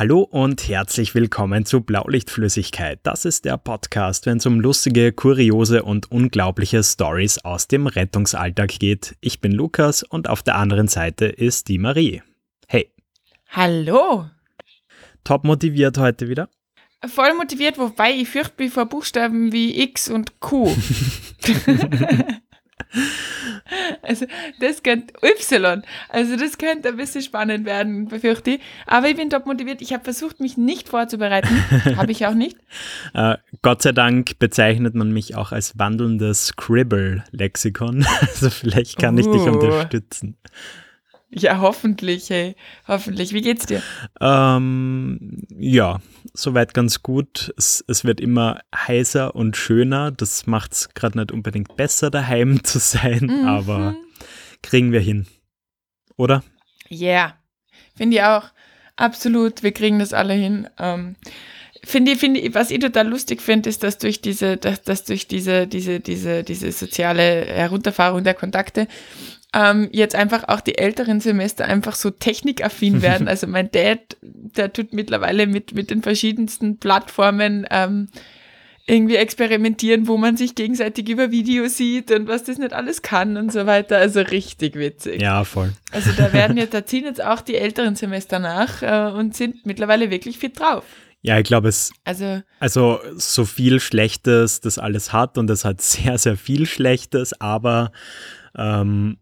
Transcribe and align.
Hallo 0.00 0.20
und 0.22 0.66
herzlich 0.66 1.14
willkommen 1.14 1.66
zu 1.66 1.82
Blaulichtflüssigkeit. 1.82 3.00
Das 3.02 3.26
ist 3.26 3.44
der 3.44 3.58
Podcast, 3.58 4.24
wenn 4.24 4.38
es 4.38 4.46
um 4.46 4.58
lustige, 4.58 5.12
kuriose 5.12 5.82
und 5.82 6.10
unglaubliche 6.10 6.82
Stories 6.82 7.36
aus 7.44 7.68
dem 7.68 7.86
Rettungsalltag 7.86 8.70
geht. 8.78 9.16
Ich 9.20 9.42
bin 9.42 9.52
Lukas 9.52 10.02
und 10.02 10.26
auf 10.30 10.42
der 10.42 10.54
anderen 10.54 10.88
Seite 10.88 11.26
ist 11.26 11.68
die 11.68 11.76
Marie. 11.76 12.22
Hey. 12.66 12.90
Hallo. 13.50 14.30
Top 15.22 15.44
motiviert 15.44 15.98
heute 15.98 16.30
wieder? 16.30 16.48
Voll 17.06 17.34
motiviert, 17.34 17.76
wobei 17.76 18.12
ich 18.12 18.30
fürchte 18.30 18.54
mich 18.62 18.72
vor 18.72 18.86
Buchstaben 18.86 19.52
wie 19.52 19.82
X 19.82 20.08
und 20.08 20.40
Q. 20.40 20.74
Also 24.02 24.26
das 24.60 24.82
könnte 24.82 25.14
Y. 25.22 25.82
Also 26.08 26.36
das 26.36 26.58
könnte 26.58 26.88
ein 26.88 26.96
bisschen 26.96 27.22
spannend 27.22 27.64
werden, 27.66 28.08
befürchte 28.08 28.52
ich. 28.52 28.60
Aber 28.86 29.08
ich 29.08 29.16
bin 29.16 29.30
top 29.30 29.46
motiviert. 29.46 29.80
Ich 29.82 29.92
habe 29.92 30.02
versucht, 30.02 30.40
mich 30.40 30.56
nicht 30.56 30.88
vorzubereiten. 30.88 31.62
habe 31.96 32.10
ich 32.10 32.26
auch 32.26 32.34
nicht. 32.34 32.56
Äh, 33.14 33.36
Gott 33.62 33.82
sei 33.82 33.92
Dank 33.92 34.38
bezeichnet 34.38 34.94
man 34.94 35.12
mich 35.12 35.36
auch 35.36 35.52
als 35.52 35.78
wandelndes 35.78 36.48
Scribble-Lexikon. 36.48 38.06
Also 38.20 38.50
vielleicht 38.50 38.98
kann 38.98 39.16
ich 39.18 39.26
uh. 39.26 39.32
dich 39.32 39.42
unterstützen. 39.42 40.36
Ja, 41.32 41.60
hoffentlich, 41.60 42.28
hey. 42.28 42.56
Hoffentlich. 42.88 43.32
Wie 43.32 43.40
geht's 43.40 43.66
dir? 43.66 43.82
Ähm, 44.20 45.44
ja, 45.56 46.00
soweit 46.34 46.74
ganz 46.74 47.02
gut. 47.02 47.54
Es, 47.56 47.84
es 47.86 48.04
wird 48.04 48.20
immer 48.20 48.60
heißer 48.74 49.34
und 49.34 49.56
schöner. 49.56 50.10
Das 50.10 50.46
macht 50.46 50.72
es 50.72 50.88
gerade 50.94 51.18
nicht 51.18 51.30
unbedingt 51.30 51.76
besser, 51.76 52.10
daheim 52.10 52.64
zu 52.64 52.80
sein, 52.80 53.26
mhm. 53.26 53.46
aber 53.46 53.94
kriegen 54.62 54.90
wir 54.90 55.00
hin. 55.00 55.26
Oder? 56.16 56.42
Ja, 56.88 57.08
yeah. 57.08 57.34
finde 57.96 58.16
ich 58.16 58.22
auch. 58.22 58.44
Absolut, 58.96 59.62
wir 59.62 59.72
kriegen 59.72 60.00
das 60.00 60.12
alle 60.12 60.34
hin. 60.34 60.68
Ähm, 60.78 61.14
finde 61.84 62.12
ich, 62.12 62.18
finde 62.18 62.40
ich, 62.40 62.54
was 62.54 62.70
ich 62.70 62.80
total 62.80 63.08
lustig 63.08 63.40
finde, 63.40 63.70
ist, 63.70 63.82
dass 63.84 63.98
durch 63.98 64.20
diese, 64.20 64.56
dass, 64.56 64.82
dass 64.82 65.04
durch 65.04 65.28
diese, 65.28 65.66
diese, 65.66 66.00
diese, 66.00 66.42
diese 66.42 66.72
soziale 66.72 67.46
Herunterfahrung 67.46 68.24
der 68.24 68.34
Kontakte 68.34 68.88
ähm, 69.54 69.88
jetzt 69.92 70.14
einfach 70.14 70.44
auch 70.48 70.60
die 70.60 70.78
älteren 70.78 71.20
Semester 71.20 71.64
einfach 71.64 71.94
so 71.94 72.10
technikaffin 72.10 73.02
werden. 73.02 73.28
Also 73.28 73.46
mein 73.46 73.70
Dad, 73.70 74.16
der 74.22 74.72
tut 74.72 74.92
mittlerweile 74.92 75.46
mit, 75.46 75.74
mit 75.74 75.90
den 75.90 76.02
verschiedensten 76.02 76.78
Plattformen 76.78 77.66
ähm, 77.70 78.08
irgendwie 78.86 79.16
experimentieren, 79.16 80.08
wo 80.08 80.16
man 80.16 80.36
sich 80.36 80.54
gegenseitig 80.54 81.08
über 81.08 81.30
Video 81.30 81.68
sieht 81.68 82.10
und 82.10 82.26
was 82.26 82.44
das 82.44 82.58
nicht 82.58 82.72
alles 82.72 83.02
kann 83.02 83.36
und 83.36 83.52
so 83.52 83.66
weiter. 83.66 83.98
Also 83.98 84.20
richtig 84.20 84.74
witzig. 84.74 85.22
Ja, 85.22 85.44
voll. 85.44 85.72
Also 85.92 86.10
da 86.16 86.32
werden 86.32 86.56
jetzt, 86.56 86.74
da 86.74 86.84
ziehen 86.84 87.04
jetzt 87.04 87.22
auch 87.22 87.40
die 87.40 87.56
älteren 87.56 87.94
Semester 87.94 88.38
nach 88.38 88.82
äh, 88.82 89.12
und 89.12 89.36
sind 89.36 89.64
mittlerweile 89.64 90.10
wirklich 90.10 90.38
fit 90.38 90.58
drauf. 90.58 90.84
Ja, 91.22 91.38
ich 91.38 91.44
glaube, 91.44 91.68
es, 91.68 91.92
also, 92.04 92.40
also 92.60 92.98
so 93.16 93.44
viel 93.44 93.78
Schlechtes 93.78 94.60
das 94.60 94.78
alles 94.78 95.12
hat 95.12 95.36
und 95.38 95.50
es 95.50 95.64
hat 95.64 95.80
sehr, 95.82 96.18
sehr 96.18 96.36
viel 96.36 96.66
Schlechtes, 96.66 97.38
aber 97.40 97.92
ähm, 98.56 99.18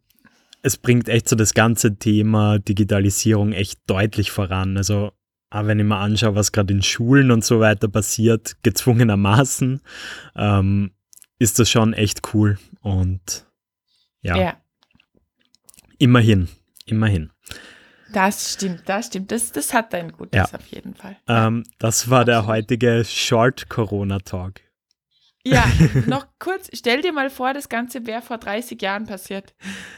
es 0.63 0.77
bringt 0.77 1.09
echt 1.09 1.29
so 1.29 1.37
das 1.37 1.55
ganze 1.55 1.97
Thema 1.97 2.59
Digitalisierung 2.59 3.53
echt 3.53 3.81
deutlich 3.87 4.31
voran. 4.31 4.77
Also, 4.77 5.13
auch 5.51 5.67
wenn 5.67 5.79
ich 5.79 5.87
mir 5.87 5.97
anschaue, 5.97 6.35
was 6.35 6.53
gerade 6.53 6.75
in 6.75 6.83
Schulen 6.83 7.31
und 7.31 7.45
so 7.45 7.61
weiter 7.61 7.89
passiert, 7.89 8.57
gezwungenermaßen, 8.63 9.81
ähm, 10.37 10.91
ist 11.39 11.59
das 11.59 11.71
schon 11.71 11.95
echt 11.95 12.35
cool. 12.35 12.59
Und 12.81 13.47
ja, 14.21 14.37
ja. 14.37 14.57
immerhin, 15.99 16.49
immerhin. 16.85 17.31
Das 18.13 18.55
stimmt, 18.55 18.83
das 18.87 19.07
stimmt. 19.07 19.31
Das, 19.31 19.53
das 19.53 19.73
hat 19.75 19.95
ein 19.95 20.13
Gutes 20.13 20.37
ja. 20.37 20.45
auf 20.59 20.67
jeden 20.69 20.95
Fall. 20.95 21.17
Ähm, 21.29 21.65
das 21.79 22.09
war 22.09 22.25
der 22.25 22.47
heutige 22.47 23.05
Short 23.05 23.69
Corona 23.69 24.19
Talk. 24.19 24.61
Ja, 25.49 25.65
noch 26.07 26.27
kurz, 26.39 26.69
stell 26.73 27.01
dir 27.03 27.13
mal 27.13 27.31
vor, 27.31 27.55
das 27.55 27.69
Ganze 27.69 28.07
wäre 28.07 28.23
vor 28.23 28.39
30 28.39 28.81
Jahren 28.81 29.07
passiert. 29.07 29.55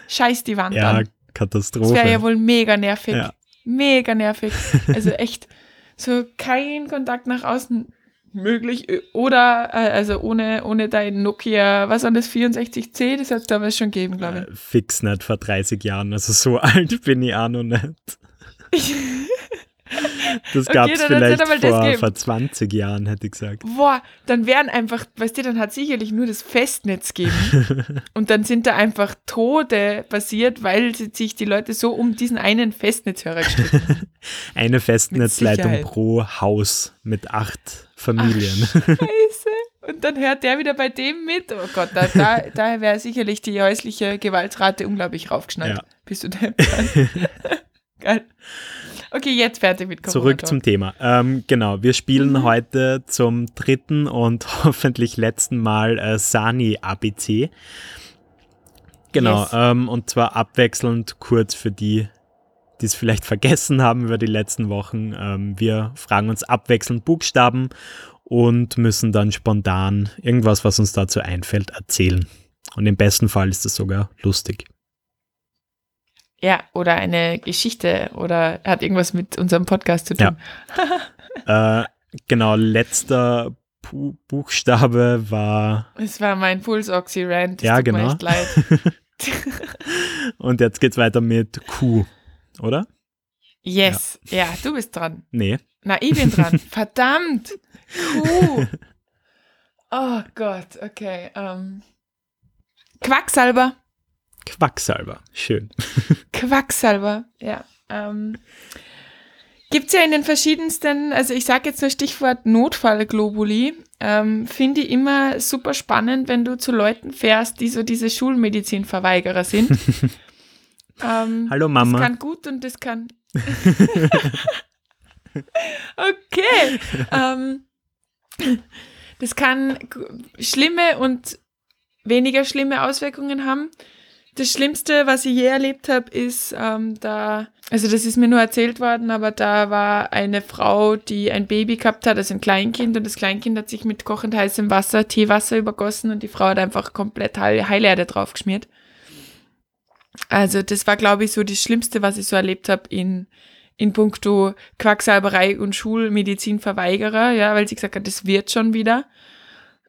Scheiß 0.08 0.44
die 0.44 0.56
Wand 0.56 0.74
ja, 0.74 0.90
an. 0.90 1.08
Katastrophe. 1.34 1.88
Das 1.88 1.94
wäre 1.94 2.10
ja 2.10 2.22
wohl 2.22 2.36
mega 2.36 2.76
nervig. 2.76 3.14
Ja. 3.14 3.32
Mega 3.64 4.14
nervig. 4.14 4.52
Also 4.88 5.10
echt, 5.10 5.48
so 5.96 6.24
kein 6.36 6.88
Kontakt 6.88 7.26
nach 7.26 7.44
außen 7.44 7.92
möglich 8.32 8.86
oder 9.12 9.70
äh, 9.72 9.90
also 9.90 10.20
ohne, 10.20 10.64
ohne 10.64 10.88
dein 10.88 11.22
Nokia, 11.22 11.88
was 11.88 12.04
war 12.04 12.10
das, 12.10 12.30
64C, 12.30 13.16
das 13.16 13.30
hat 13.30 13.38
es 13.38 13.46
damals 13.46 13.76
schon 13.76 13.90
gegeben, 13.90 14.18
glaube 14.18 14.46
ich. 14.46 14.52
Äh, 14.52 14.56
fix 14.56 15.02
nicht 15.02 15.24
vor 15.24 15.36
30 15.36 15.82
Jahren, 15.82 16.12
also 16.12 16.32
so 16.32 16.58
alt 16.58 17.02
bin 17.02 17.22
ich 17.22 17.34
auch 17.34 17.48
noch 17.48 17.64
nicht. 17.64 18.18
Das 20.54 20.66
gab 20.66 20.88
es 20.88 21.02
okay, 21.02 21.36
vielleicht 21.36 21.62
vor, 21.62 21.94
vor 21.94 22.14
20 22.14 22.72
Jahren, 22.72 23.06
hätte 23.06 23.26
ich 23.26 23.32
gesagt. 23.32 23.62
Boah, 23.76 24.02
dann 24.26 24.46
wären 24.46 24.68
einfach, 24.68 25.04
weißt 25.16 25.38
du, 25.38 25.42
dann 25.42 25.58
hat 25.58 25.72
sicherlich 25.72 26.12
nur 26.12 26.26
das 26.26 26.42
Festnetz 26.42 27.14
gegeben. 27.14 28.02
und 28.14 28.30
dann 28.30 28.44
sind 28.44 28.66
da 28.66 28.76
einfach 28.76 29.14
Tode 29.26 30.04
passiert, 30.08 30.62
weil 30.62 30.94
sich 30.94 31.34
die 31.34 31.44
Leute 31.44 31.74
so 31.74 31.92
um 31.92 32.16
diesen 32.16 32.38
einen 32.38 32.72
Festnetzhörer 32.72 33.42
gestritten 33.42 34.08
Eine 34.54 34.80
Festnetzleitung 34.80 35.82
pro 35.82 36.24
Haus 36.40 36.94
mit 37.02 37.30
acht 37.30 37.88
Familien. 37.96 38.68
Ach, 38.74 38.86
Scheiße. 38.86 39.50
Und 39.82 40.04
dann 40.04 40.18
hört 40.18 40.42
der 40.42 40.58
wieder 40.58 40.74
bei 40.74 40.88
dem 40.88 41.24
mit. 41.24 41.52
Oh 41.52 41.68
Gott, 41.74 41.90
da, 41.94 42.06
da, 42.12 42.42
da 42.54 42.80
wäre 42.80 42.98
sicherlich 42.98 43.40
die 43.40 43.60
häusliche 43.60 44.18
Gewaltrate 44.18 44.86
unglaublich 44.86 45.30
raufgeschnallt. 45.30 45.78
Ja. 45.78 45.84
Bist 46.04 46.24
du 46.24 46.28
da? 46.28 46.38
Geil. 48.00 48.24
Okay, 49.12 49.32
jetzt 49.32 49.58
fertig 49.58 49.88
mit 49.88 50.02
Corona. 50.02 50.12
Zurück 50.12 50.46
zum 50.46 50.62
Thema. 50.62 50.94
Ähm, 51.00 51.44
genau, 51.46 51.82
wir 51.82 51.94
spielen 51.94 52.32
mhm. 52.32 52.42
heute 52.44 53.02
zum 53.06 53.46
dritten 53.54 54.06
und 54.06 54.46
hoffentlich 54.64 55.16
letzten 55.16 55.58
Mal 55.58 55.98
äh, 55.98 56.18
Sani 56.18 56.78
ABC. 56.80 57.50
Genau, 59.12 59.42
yes. 59.42 59.50
ähm, 59.52 59.88
und 59.88 60.08
zwar 60.08 60.36
abwechselnd 60.36 61.18
kurz 61.18 61.54
für 61.54 61.72
die, 61.72 62.08
die 62.80 62.86
es 62.86 62.94
vielleicht 62.94 63.24
vergessen 63.26 63.82
haben 63.82 64.04
über 64.04 64.18
die 64.18 64.26
letzten 64.26 64.68
Wochen. 64.68 65.12
Ähm, 65.18 65.58
wir 65.58 65.92
fragen 65.96 66.28
uns 66.28 66.44
abwechselnd 66.44 67.04
Buchstaben 67.04 67.70
und 68.22 68.78
müssen 68.78 69.10
dann 69.10 69.32
spontan 69.32 70.08
irgendwas, 70.22 70.64
was 70.64 70.78
uns 70.78 70.92
dazu 70.92 71.20
einfällt, 71.20 71.70
erzählen. 71.70 72.26
Und 72.76 72.86
im 72.86 72.96
besten 72.96 73.28
Fall 73.28 73.48
ist 73.48 73.66
es 73.66 73.74
sogar 73.74 74.10
lustig. 74.22 74.66
Ja, 76.42 76.62
oder 76.72 76.94
eine 76.94 77.38
Geschichte 77.38 78.10
oder 78.14 78.60
hat 78.64 78.82
irgendwas 78.82 79.12
mit 79.12 79.38
unserem 79.38 79.66
Podcast 79.66 80.06
zu 80.06 80.14
tun. 80.14 80.36
Ja. 81.46 81.82
äh, 81.82 81.84
genau, 82.28 82.54
letzter 82.54 83.54
Bu 83.82 84.16
Buchstabe 84.28 85.30
war. 85.30 85.92
Es 85.96 86.20
war 86.20 86.36
mein 86.36 86.62
Puls-Oxy-Rant. 86.62 87.62
Ja, 87.62 87.80
genau. 87.80 87.98
Mir 87.98 88.06
echt 88.08 88.22
leid. 88.22 88.46
Und 90.38 90.60
jetzt 90.60 90.80
geht's 90.80 90.96
weiter 90.96 91.20
mit 91.20 91.66
Q, 91.66 92.06
oder? 92.60 92.86
Yes. 93.62 94.18
Ja. 94.24 94.46
ja, 94.46 94.54
du 94.62 94.74
bist 94.74 94.96
dran. 94.96 95.24
Nee. 95.30 95.58
Na, 95.82 95.98
ich 96.00 96.14
bin 96.14 96.30
dran. 96.30 96.58
Verdammt. 96.70 97.52
Q. 98.12 98.66
Oh 99.90 100.22
Gott, 100.34 100.78
okay. 100.80 101.30
Um. 101.34 101.42
Ähm. 101.42 101.82
Quacksalber. 103.00 103.76
Quacksalber, 104.58 105.20
schön. 105.32 105.70
Quacksalber, 106.32 107.24
ja. 107.40 107.64
Ähm, 107.88 108.36
Gibt 109.70 109.86
es 109.86 109.92
ja 109.92 110.02
in 110.02 110.10
den 110.10 110.24
verschiedensten, 110.24 111.12
also 111.12 111.32
ich 111.32 111.44
sage 111.44 111.68
jetzt 111.68 111.80
nur 111.80 111.90
Stichwort 111.90 112.44
Notfallglobuli, 112.44 113.74
ähm, 114.00 114.48
finde 114.48 114.80
ich 114.80 114.90
immer 114.90 115.38
super 115.38 115.74
spannend, 115.74 116.26
wenn 116.26 116.44
du 116.44 116.58
zu 116.58 116.72
Leuten 116.72 117.12
fährst, 117.12 117.60
die 117.60 117.68
so 117.68 117.84
diese 117.84 118.10
Schulmedizinverweigerer 118.10 119.44
sind. 119.44 119.70
ähm, 121.04 121.46
Hallo 121.50 121.68
Mama. 121.68 121.98
Das 121.98 122.08
kann 122.08 122.18
gut 122.18 122.48
und 122.48 122.64
das 122.64 122.80
kann. 122.80 123.08
okay. 125.96 126.80
ähm, 127.12 127.66
das 129.20 129.36
kann 129.36 129.78
schlimme 130.40 130.98
und 130.98 131.38
weniger 132.02 132.44
schlimme 132.44 132.82
Auswirkungen 132.82 133.44
haben. 133.44 133.70
Das 134.36 134.52
Schlimmste, 134.52 135.06
was 135.06 135.24
ich 135.24 135.34
je 135.34 135.46
erlebt 135.46 135.88
habe, 135.88 136.10
ist 136.10 136.54
ähm, 136.56 136.98
da, 137.00 137.48
also 137.70 137.90
das 137.90 138.04
ist 138.04 138.16
mir 138.16 138.28
nur 138.28 138.40
erzählt 138.40 138.78
worden, 138.78 139.10
aber 139.10 139.32
da 139.32 139.70
war 139.70 140.12
eine 140.12 140.40
Frau, 140.40 140.96
die 140.96 141.32
ein 141.32 141.46
Baby 141.46 141.76
gehabt 141.76 142.06
hat, 142.06 142.16
also 142.16 142.34
ein 142.34 142.40
Kleinkind, 142.40 142.96
und 142.96 143.04
das 143.04 143.16
Kleinkind 143.16 143.58
hat 143.58 143.68
sich 143.68 143.84
mit 143.84 144.04
kochend 144.04 144.34
heißem 144.34 144.70
Wasser, 144.70 145.08
Teewasser 145.08 145.58
übergossen 145.58 146.12
und 146.12 146.22
die 146.22 146.28
Frau 146.28 146.46
hat 146.46 146.58
einfach 146.58 146.92
komplett 146.92 147.38
Heil 147.38 147.68
Heilerde 147.68 148.06
draufgeschmiert. 148.06 148.68
Also 150.28 150.62
das 150.62 150.86
war, 150.86 150.96
glaube 150.96 151.24
ich, 151.24 151.32
so 151.32 151.42
das 151.42 151.60
Schlimmste, 151.60 152.02
was 152.02 152.16
ich 152.16 152.26
so 152.26 152.36
erlebt 152.36 152.68
habe 152.68 152.82
in, 152.88 153.26
in 153.76 153.92
puncto 153.92 154.54
Quacksalberei 154.78 155.58
und 155.58 155.74
Schulmedizinverweigerer, 155.74 157.32
ja, 157.32 157.54
weil 157.54 157.66
sie 157.66 157.74
gesagt 157.74 157.96
hat, 157.96 158.06
das 158.06 158.26
wird 158.26 158.50
schon 158.50 158.74
wieder. 158.74 159.06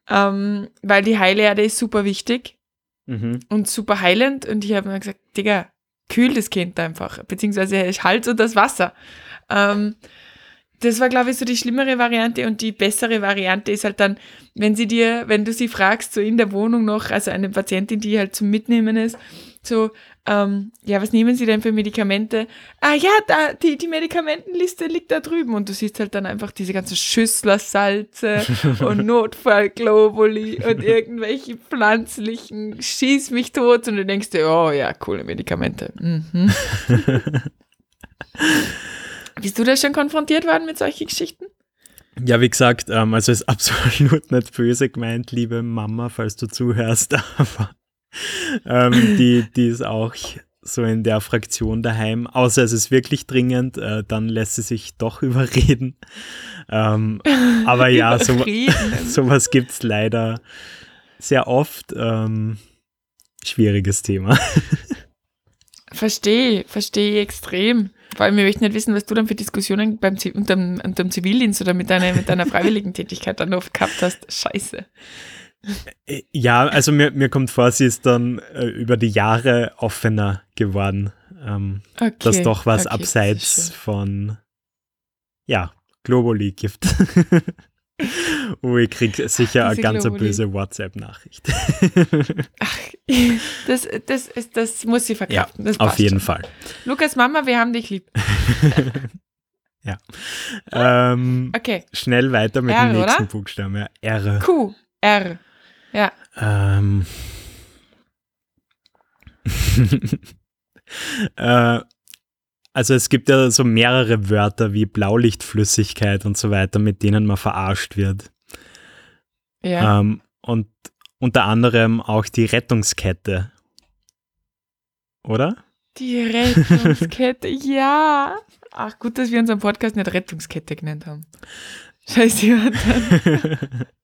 Ähm, 0.10 0.70
weil 0.82 1.04
die 1.04 1.20
Heilerde 1.20 1.64
ist 1.64 1.78
super 1.78 2.06
wichtig 2.06 2.58
mhm. 3.12 3.40
und 3.50 3.68
super 3.68 4.02
heilend. 4.02 4.46
Und 4.46 4.64
ich 4.64 4.74
habe 4.74 4.90
mir 4.90 5.00
gesagt, 5.00 5.20
Digga, 5.36 5.70
kühl 6.10 6.34
das 6.34 6.50
Kind 6.50 6.80
einfach, 6.80 7.24
beziehungsweise 7.24 7.84
ich 7.86 8.04
halte 8.04 8.32
so 8.32 8.34
das 8.34 8.56
Wasser. 8.56 8.94
Ähm, 9.50 9.96
das 10.80 11.00
war, 11.00 11.10
glaube 11.10 11.30
ich, 11.30 11.38
so 11.38 11.46
die 11.46 11.58
schlimmere 11.58 12.00
Variante 12.00 12.48
und 12.48 12.62
die 12.62 12.72
bessere 12.72 13.22
Variante 13.22 13.72
ist 13.72 13.84
halt 13.84 14.00
dann, 14.00 14.18
wenn 14.56 14.76
sie 14.76 14.88
dir, 14.88 15.26
wenn 15.28 15.46
du 15.46 15.54
sie 15.54 15.68
fragst, 15.68 16.14
so 16.14 16.22
in 16.22 16.38
der 16.38 16.52
Wohnung 16.52 16.86
noch, 16.86 17.12
also 17.12 17.30
eine 17.32 17.50
Patientin, 17.50 18.00
die 18.00 18.18
halt 18.18 18.36
zum 18.36 18.50
Mitnehmen 18.50 18.98
ist, 18.98 19.18
so, 19.64 19.92
ähm, 20.28 20.72
ja, 20.84 21.02
was 21.02 21.14
nehmen 21.14 21.36
Sie 21.36 21.48
denn 21.48 21.62
für 21.64 21.72
Medikamente? 21.72 22.48
Ah 22.80 22.94
ja, 22.94 23.10
da, 23.28 23.54
die, 23.54 23.78
die 23.78 23.88
Medikamentenliste 23.88 24.86
liegt 24.86 25.12
da 25.12 25.20
drüben. 25.20 25.56
Und 25.56 25.68
du 25.68 25.74
siehst 25.74 26.00
halt 26.00 26.14
dann 26.14 26.28
einfach 26.28 26.52
diese 26.52 26.74
ganzen 26.74 26.96
Schüsslersalze 26.96 28.46
und 28.86 29.06
Notfallglobuli 29.06 30.64
und 30.64 30.84
irgendwelche 30.84 31.58
pflanzlichen 31.58 32.82
Schieß 32.82 33.32
mich 33.32 33.52
tot. 33.52 33.88
Und 33.88 33.96
du 33.96 34.06
denkst 34.06 34.30
dir, 34.30 34.48
oh 34.48 34.72
ja, 34.72 34.94
coole 34.94 35.24
Medikamente. 35.24 35.92
Mhm. 36.00 36.52
Bist 39.42 39.58
du 39.58 39.64
da 39.64 39.76
schon 39.76 39.94
konfrontiert 39.94 40.46
worden 40.46 40.66
mit 40.68 40.78
solchen 40.78 41.08
Geschichten? 41.08 41.46
Ja, 42.24 42.40
wie 42.42 42.50
gesagt, 42.50 42.90
ähm, 42.90 43.16
also 43.16 43.32
ist 43.32 43.44
absolut 43.50 44.32
nicht 44.32 44.56
böse 44.56 44.90
gemeint, 44.90 45.32
liebe 45.32 45.64
Mama, 45.64 46.10
falls 46.10 46.36
du 46.36 46.48
zuhörst, 46.48 47.16
aber 47.38 47.72
ähm, 48.66 48.92
die, 49.18 49.46
die 49.56 49.68
ist 49.68 49.86
auch 49.86 50.14
so 50.62 50.84
in 50.84 51.04
der 51.04 51.22
Fraktion 51.22 51.82
daheim, 51.82 52.28
außer 52.28 52.64
es 52.64 52.72
ist 52.72 52.92
wirklich 52.92 53.26
dringend, 53.26 53.78
äh, 53.78 54.04
dann 54.08 54.30
lässt 54.30 54.56
sie 54.56 54.62
sich 54.62 54.98
doch 54.98 55.22
überreden. 55.24 55.98
Ähm, 56.70 57.22
aber 57.66 57.88
ja, 57.88 58.20
so, 58.24 58.46
sowas 59.08 59.50
gibt 59.50 59.72
es 59.72 59.84
leider 59.84 60.42
sehr 61.20 61.48
oft. 61.48 61.94
Ähm, 61.96 62.58
schwieriges 63.44 64.04
Thema. 64.04 64.38
Verstehe, 65.92 66.64
verstehe 66.68 67.22
extrem. 67.22 67.90
Vor 68.16 68.26
allem, 68.26 68.38
wir 68.38 68.44
möchten 68.44 68.64
nicht 68.64 68.74
wissen, 68.74 68.94
was 68.94 69.06
du 69.06 69.16
dann 69.16 69.28
für 69.28 69.36
Diskussionen 69.36 69.98
beim 69.98 70.18
unterm, 70.34 70.82
unterm 70.84 71.12
Zivildienst 71.12 71.62
oder 71.62 71.74
mit 71.74 71.90
deiner, 71.90 72.14
mit 72.14 72.30
deiner 72.30 72.46
Freiwilligentätigkeit 72.46 73.40
dann 73.40 73.54
oft 73.54 73.74
gehabt 73.74 74.02
hast. 74.02 74.32
Scheiße. 74.32 74.86
Äh, 76.06 76.24
ja, 76.32 76.68
also 76.68 76.92
mir, 76.92 77.12
mir 77.12 77.30
kommt 77.30 77.52
vor, 77.52 77.72
sie 77.72 77.86
ist 77.86 78.06
dann 78.06 78.40
äh, 78.54 78.66
über 78.66 78.98
die 78.98 79.10
Jahre 79.10 79.74
offener 79.78 80.44
geworden. 80.56 81.12
Ähm, 81.44 81.82
okay, 81.96 82.14
dass 82.20 82.42
doch 82.42 82.66
was 82.66 82.86
okay, 82.86 82.96
abseits 82.96 83.70
von, 83.70 84.38
ja, 85.46 85.72
Globally 86.04 86.52
gibt. 86.52 86.86
oh, 88.62 88.78
ich 88.78 88.90
kriege 88.90 89.28
sicher 89.30 89.68
eine 89.68 89.82
ganz 89.82 90.04
Globally. 90.04 90.28
böse 90.28 90.54
WhatsApp-Nachricht. 90.54 91.48
Ach, 92.60 92.78
das, 93.68 93.88
das, 94.06 94.28
ist, 94.28 94.58
das 94.58 94.86
muss 94.86 95.06
sie 95.06 95.16
verkraften. 95.16 95.66
Ja, 95.66 95.74
auf 95.80 95.98
jeden 96.00 96.20
schon. 96.20 96.26
Fall. 96.26 96.42
Lukas, 96.86 97.16
Mama, 97.16 97.46
wir 97.46 97.60
haben 97.60 97.74
dich 97.74 97.90
lieb. 97.90 98.10
ja. 99.84 99.98
Ähm, 100.72 101.52
okay. 101.56 101.86
Schnell 101.94 102.32
weiter 102.32 102.62
mit 102.62 102.76
R, 102.76 102.88
dem 102.88 103.00
nächsten 103.00 103.24
oder? 103.24 103.32
Buchstaben. 103.32 103.76
Ja, 103.76 103.90
R. 104.02 104.40
Q. 104.40 104.74
R. 105.02 105.40
Ja. 105.94 106.12
Ähm. 106.38 107.06
äh, 111.36 111.80
also 112.74 112.94
es 112.94 113.10
gibt 113.10 113.30
ja 113.30 113.52
so 113.52 113.64
mehrere 113.64 114.30
Wörter 114.30 114.74
wie 114.74 114.86
Blaulichtflüssigkeit 114.86 116.26
und 116.26 116.38
so 116.38 116.52
weiter, 116.52 116.80
mit 116.80 117.04
denen 117.04 117.26
man 117.26 117.38
verarscht 117.38 117.98
wird. 117.98 118.32
Ja. 119.64 120.00
Ähm, 120.00 120.22
und 120.42 120.68
unter 121.20 121.44
anderem 121.44 122.02
auch 122.02 122.26
die 122.26 122.46
Rettungskette. 122.46 123.52
Oder? 125.24 125.56
Die 125.98 126.20
Rettungskette, 126.22 127.48
ja. 127.48 128.38
Ach, 128.72 128.98
gut, 129.00 129.18
dass 129.18 129.32
wir 129.32 129.40
unseren 129.40 129.60
Podcast 129.60 129.96
nicht 129.96 130.14
Rettungskette 130.14 130.76
genannt 130.76 131.06
haben. 131.06 131.26
Scheiße, 132.08 132.46
Jonathan. 132.46 133.60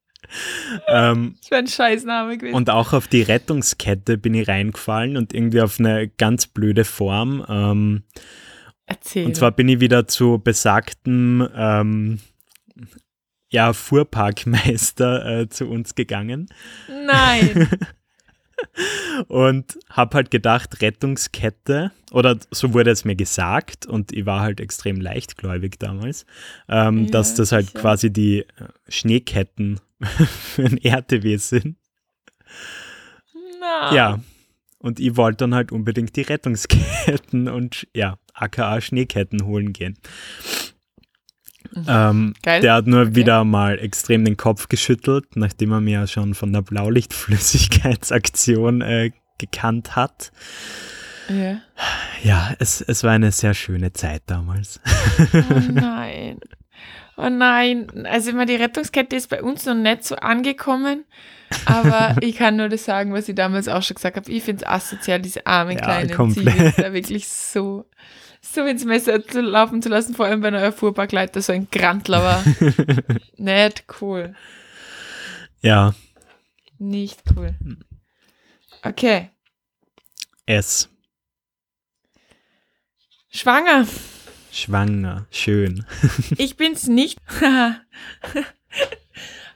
ähm, 0.88 1.36
das 1.42 1.52
wäre 1.52 1.60
ein 1.60 1.68
Scheißname 1.68 2.38
gewesen. 2.38 2.56
Und 2.56 2.70
auch 2.70 2.94
auf 2.94 3.08
die 3.08 3.22
Rettungskette 3.22 4.18
bin 4.18 4.34
ich 4.34 4.48
reingefallen 4.48 5.18
und 5.18 5.34
irgendwie 5.34 5.62
auf 5.62 5.80
eine 5.80 6.08
ganz 6.08 6.48
blöde 6.48 6.86
Form. 6.86 7.46
Ähm, 7.48 8.04
Erzähl. 8.86 9.26
Und 9.26 9.36
zwar 9.36 9.52
bin 9.52 9.68
ich 9.68 9.80
wieder 9.80 10.08
zu 10.08 10.40
besagtem 10.40 11.48
ähm, 11.56 12.20
ja, 13.50 13.74
Fuhrparkmeister 13.74 15.42
äh, 15.42 15.50
zu 15.50 15.68
uns 15.68 15.96
gegangen. 15.96 16.48
Nein. 17.06 17.70
und 19.27 19.77
habe 19.89 20.15
halt 20.15 20.31
gedacht, 20.31 20.81
Rettungskette, 20.81 21.92
oder 22.12 22.38
so 22.51 22.74
wurde 22.74 22.92
es 22.92 23.06
mir 23.06 23.15
gesagt, 23.15 23.86
und 23.86 24.13
ich 24.13 24.25
war 24.25 24.42
halt 24.42 24.59
extrem 24.59 25.00
leichtgläubig 25.01 25.77
damals, 25.80 26.25
ähm, 26.69 27.06
ja, 27.06 27.12
dass 27.12 27.36
das 27.36 27.51
halt 27.51 27.68
sicher. 27.68 27.80
quasi 27.80 28.12
die 28.12 28.39
äh, 28.39 28.45
Schneeketten 28.88 29.80
für 30.00 30.65
ein 30.65 30.77
RTW 30.77 31.38
sind. 31.38 31.77
Na. 33.59 33.94
Ja. 33.94 34.19
Und 34.80 35.00
ich 35.00 35.18
wollte 35.18 35.38
dann 35.38 35.56
halt 35.56 35.71
unbedingt 35.71 36.15
die 36.15 36.21
Rettungsketten 36.21 37.48
und 37.48 37.88
ja, 37.94 38.19
aka 38.33 38.80
Schneeketten 38.80 39.44
holen 39.45 39.74
gehen. 39.74 39.98
Mhm. 41.82 41.88
Ähm, 41.88 42.34
der 42.46 42.74
hat 42.74 42.88
nur 42.88 43.04
okay. 43.04 43.16
wieder 43.16 43.44
mal 43.44 43.78
extrem 43.80 44.26
den 44.26 44.38
Kopf 44.38 44.70
geschüttelt, 44.70 45.36
nachdem 45.36 45.72
er 45.72 45.82
mir 45.82 46.00
ja 46.00 46.08
schon 46.08 46.34
von 46.34 46.52
der 46.54 46.62
Blaulichtflüssigkeitsaktion 46.62 48.82
äh, 48.82 49.12
gekannt 49.38 49.96
hat. 49.96 50.32
Ja, 51.30 51.60
ja 52.24 52.54
es, 52.60 52.82
es 52.82 53.04
war 53.04 53.12
eine 53.12 53.32
sehr 53.32 53.54
schöne 53.54 53.94
Zeit 53.94 54.24
damals. 54.28 54.80
Oh 55.34 55.60
nein. 55.72 56.40
Oh 57.18 57.30
nein. 57.30 57.88
Also 58.06 58.32
immer 58.32 58.46
die 58.46 58.56
Rettungskette 58.56 59.16
ist 59.16 59.30
bei 59.30 59.42
uns 59.42 59.66
noch 59.66 59.76
nicht 59.76 60.04
so 60.04 60.16
angekommen. 60.16 61.06
Aber 61.66 62.16
ich 62.22 62.38
kann 62.38 62.56
nur 62.56 62.70
das 62.70 62.86
sagen, 62.86 63.14
was 63.14 63.28
ich 63.28 63.36
damals 63.36 63.68
auch 63.68 63.82
schon 63.82 63.96
gesagt 63.96 64.16
habe. 64.16 64.32
Ich 64.32 64.44
finde 64.44 64.64
es 64.64 64.70
asozial, 64.70 65.20
diese 65.20 65.46
armen 65.46 65.78
ja, 65.78 65.84
kleinen 65.84 66.32
Ziele 66.32 66.74
da 66.78 66.94
wirklich 66.94 67.28
so 67.28 67.86
so 68.42 68.66
ins 68.66 68.85
Messer 68.85 69.26
zu 69.26 69.42
laufen 69.42 69.81
zu 69.81 69.90
lassen, 69.90 70.16
vor 70.16 70.26
allem 70.26 70.44
wenn 70.44 70.56
euer 70.56 70.71
Fuhrparkleiter 70.71 71.42
so 71.42 71.54
ein 71.54 71.69
Grantler 71.71 72.23
war. 72.23 72.44
Nicht 73.38 73.85
cool. 74.02 74.35
Ja. 75.62 75.94
Nicht 76.80 77.21
cool. 77.35 77.56
Okay. 78.83 79.31
S. 80.45 80.90
Schwanger. 83.30 83.85
Schwanger, 84.52 85.28
schön. 85.30 85.85
ich 86.38 86.57
bin's 86.57 86.88
nicht. 86.88 87.19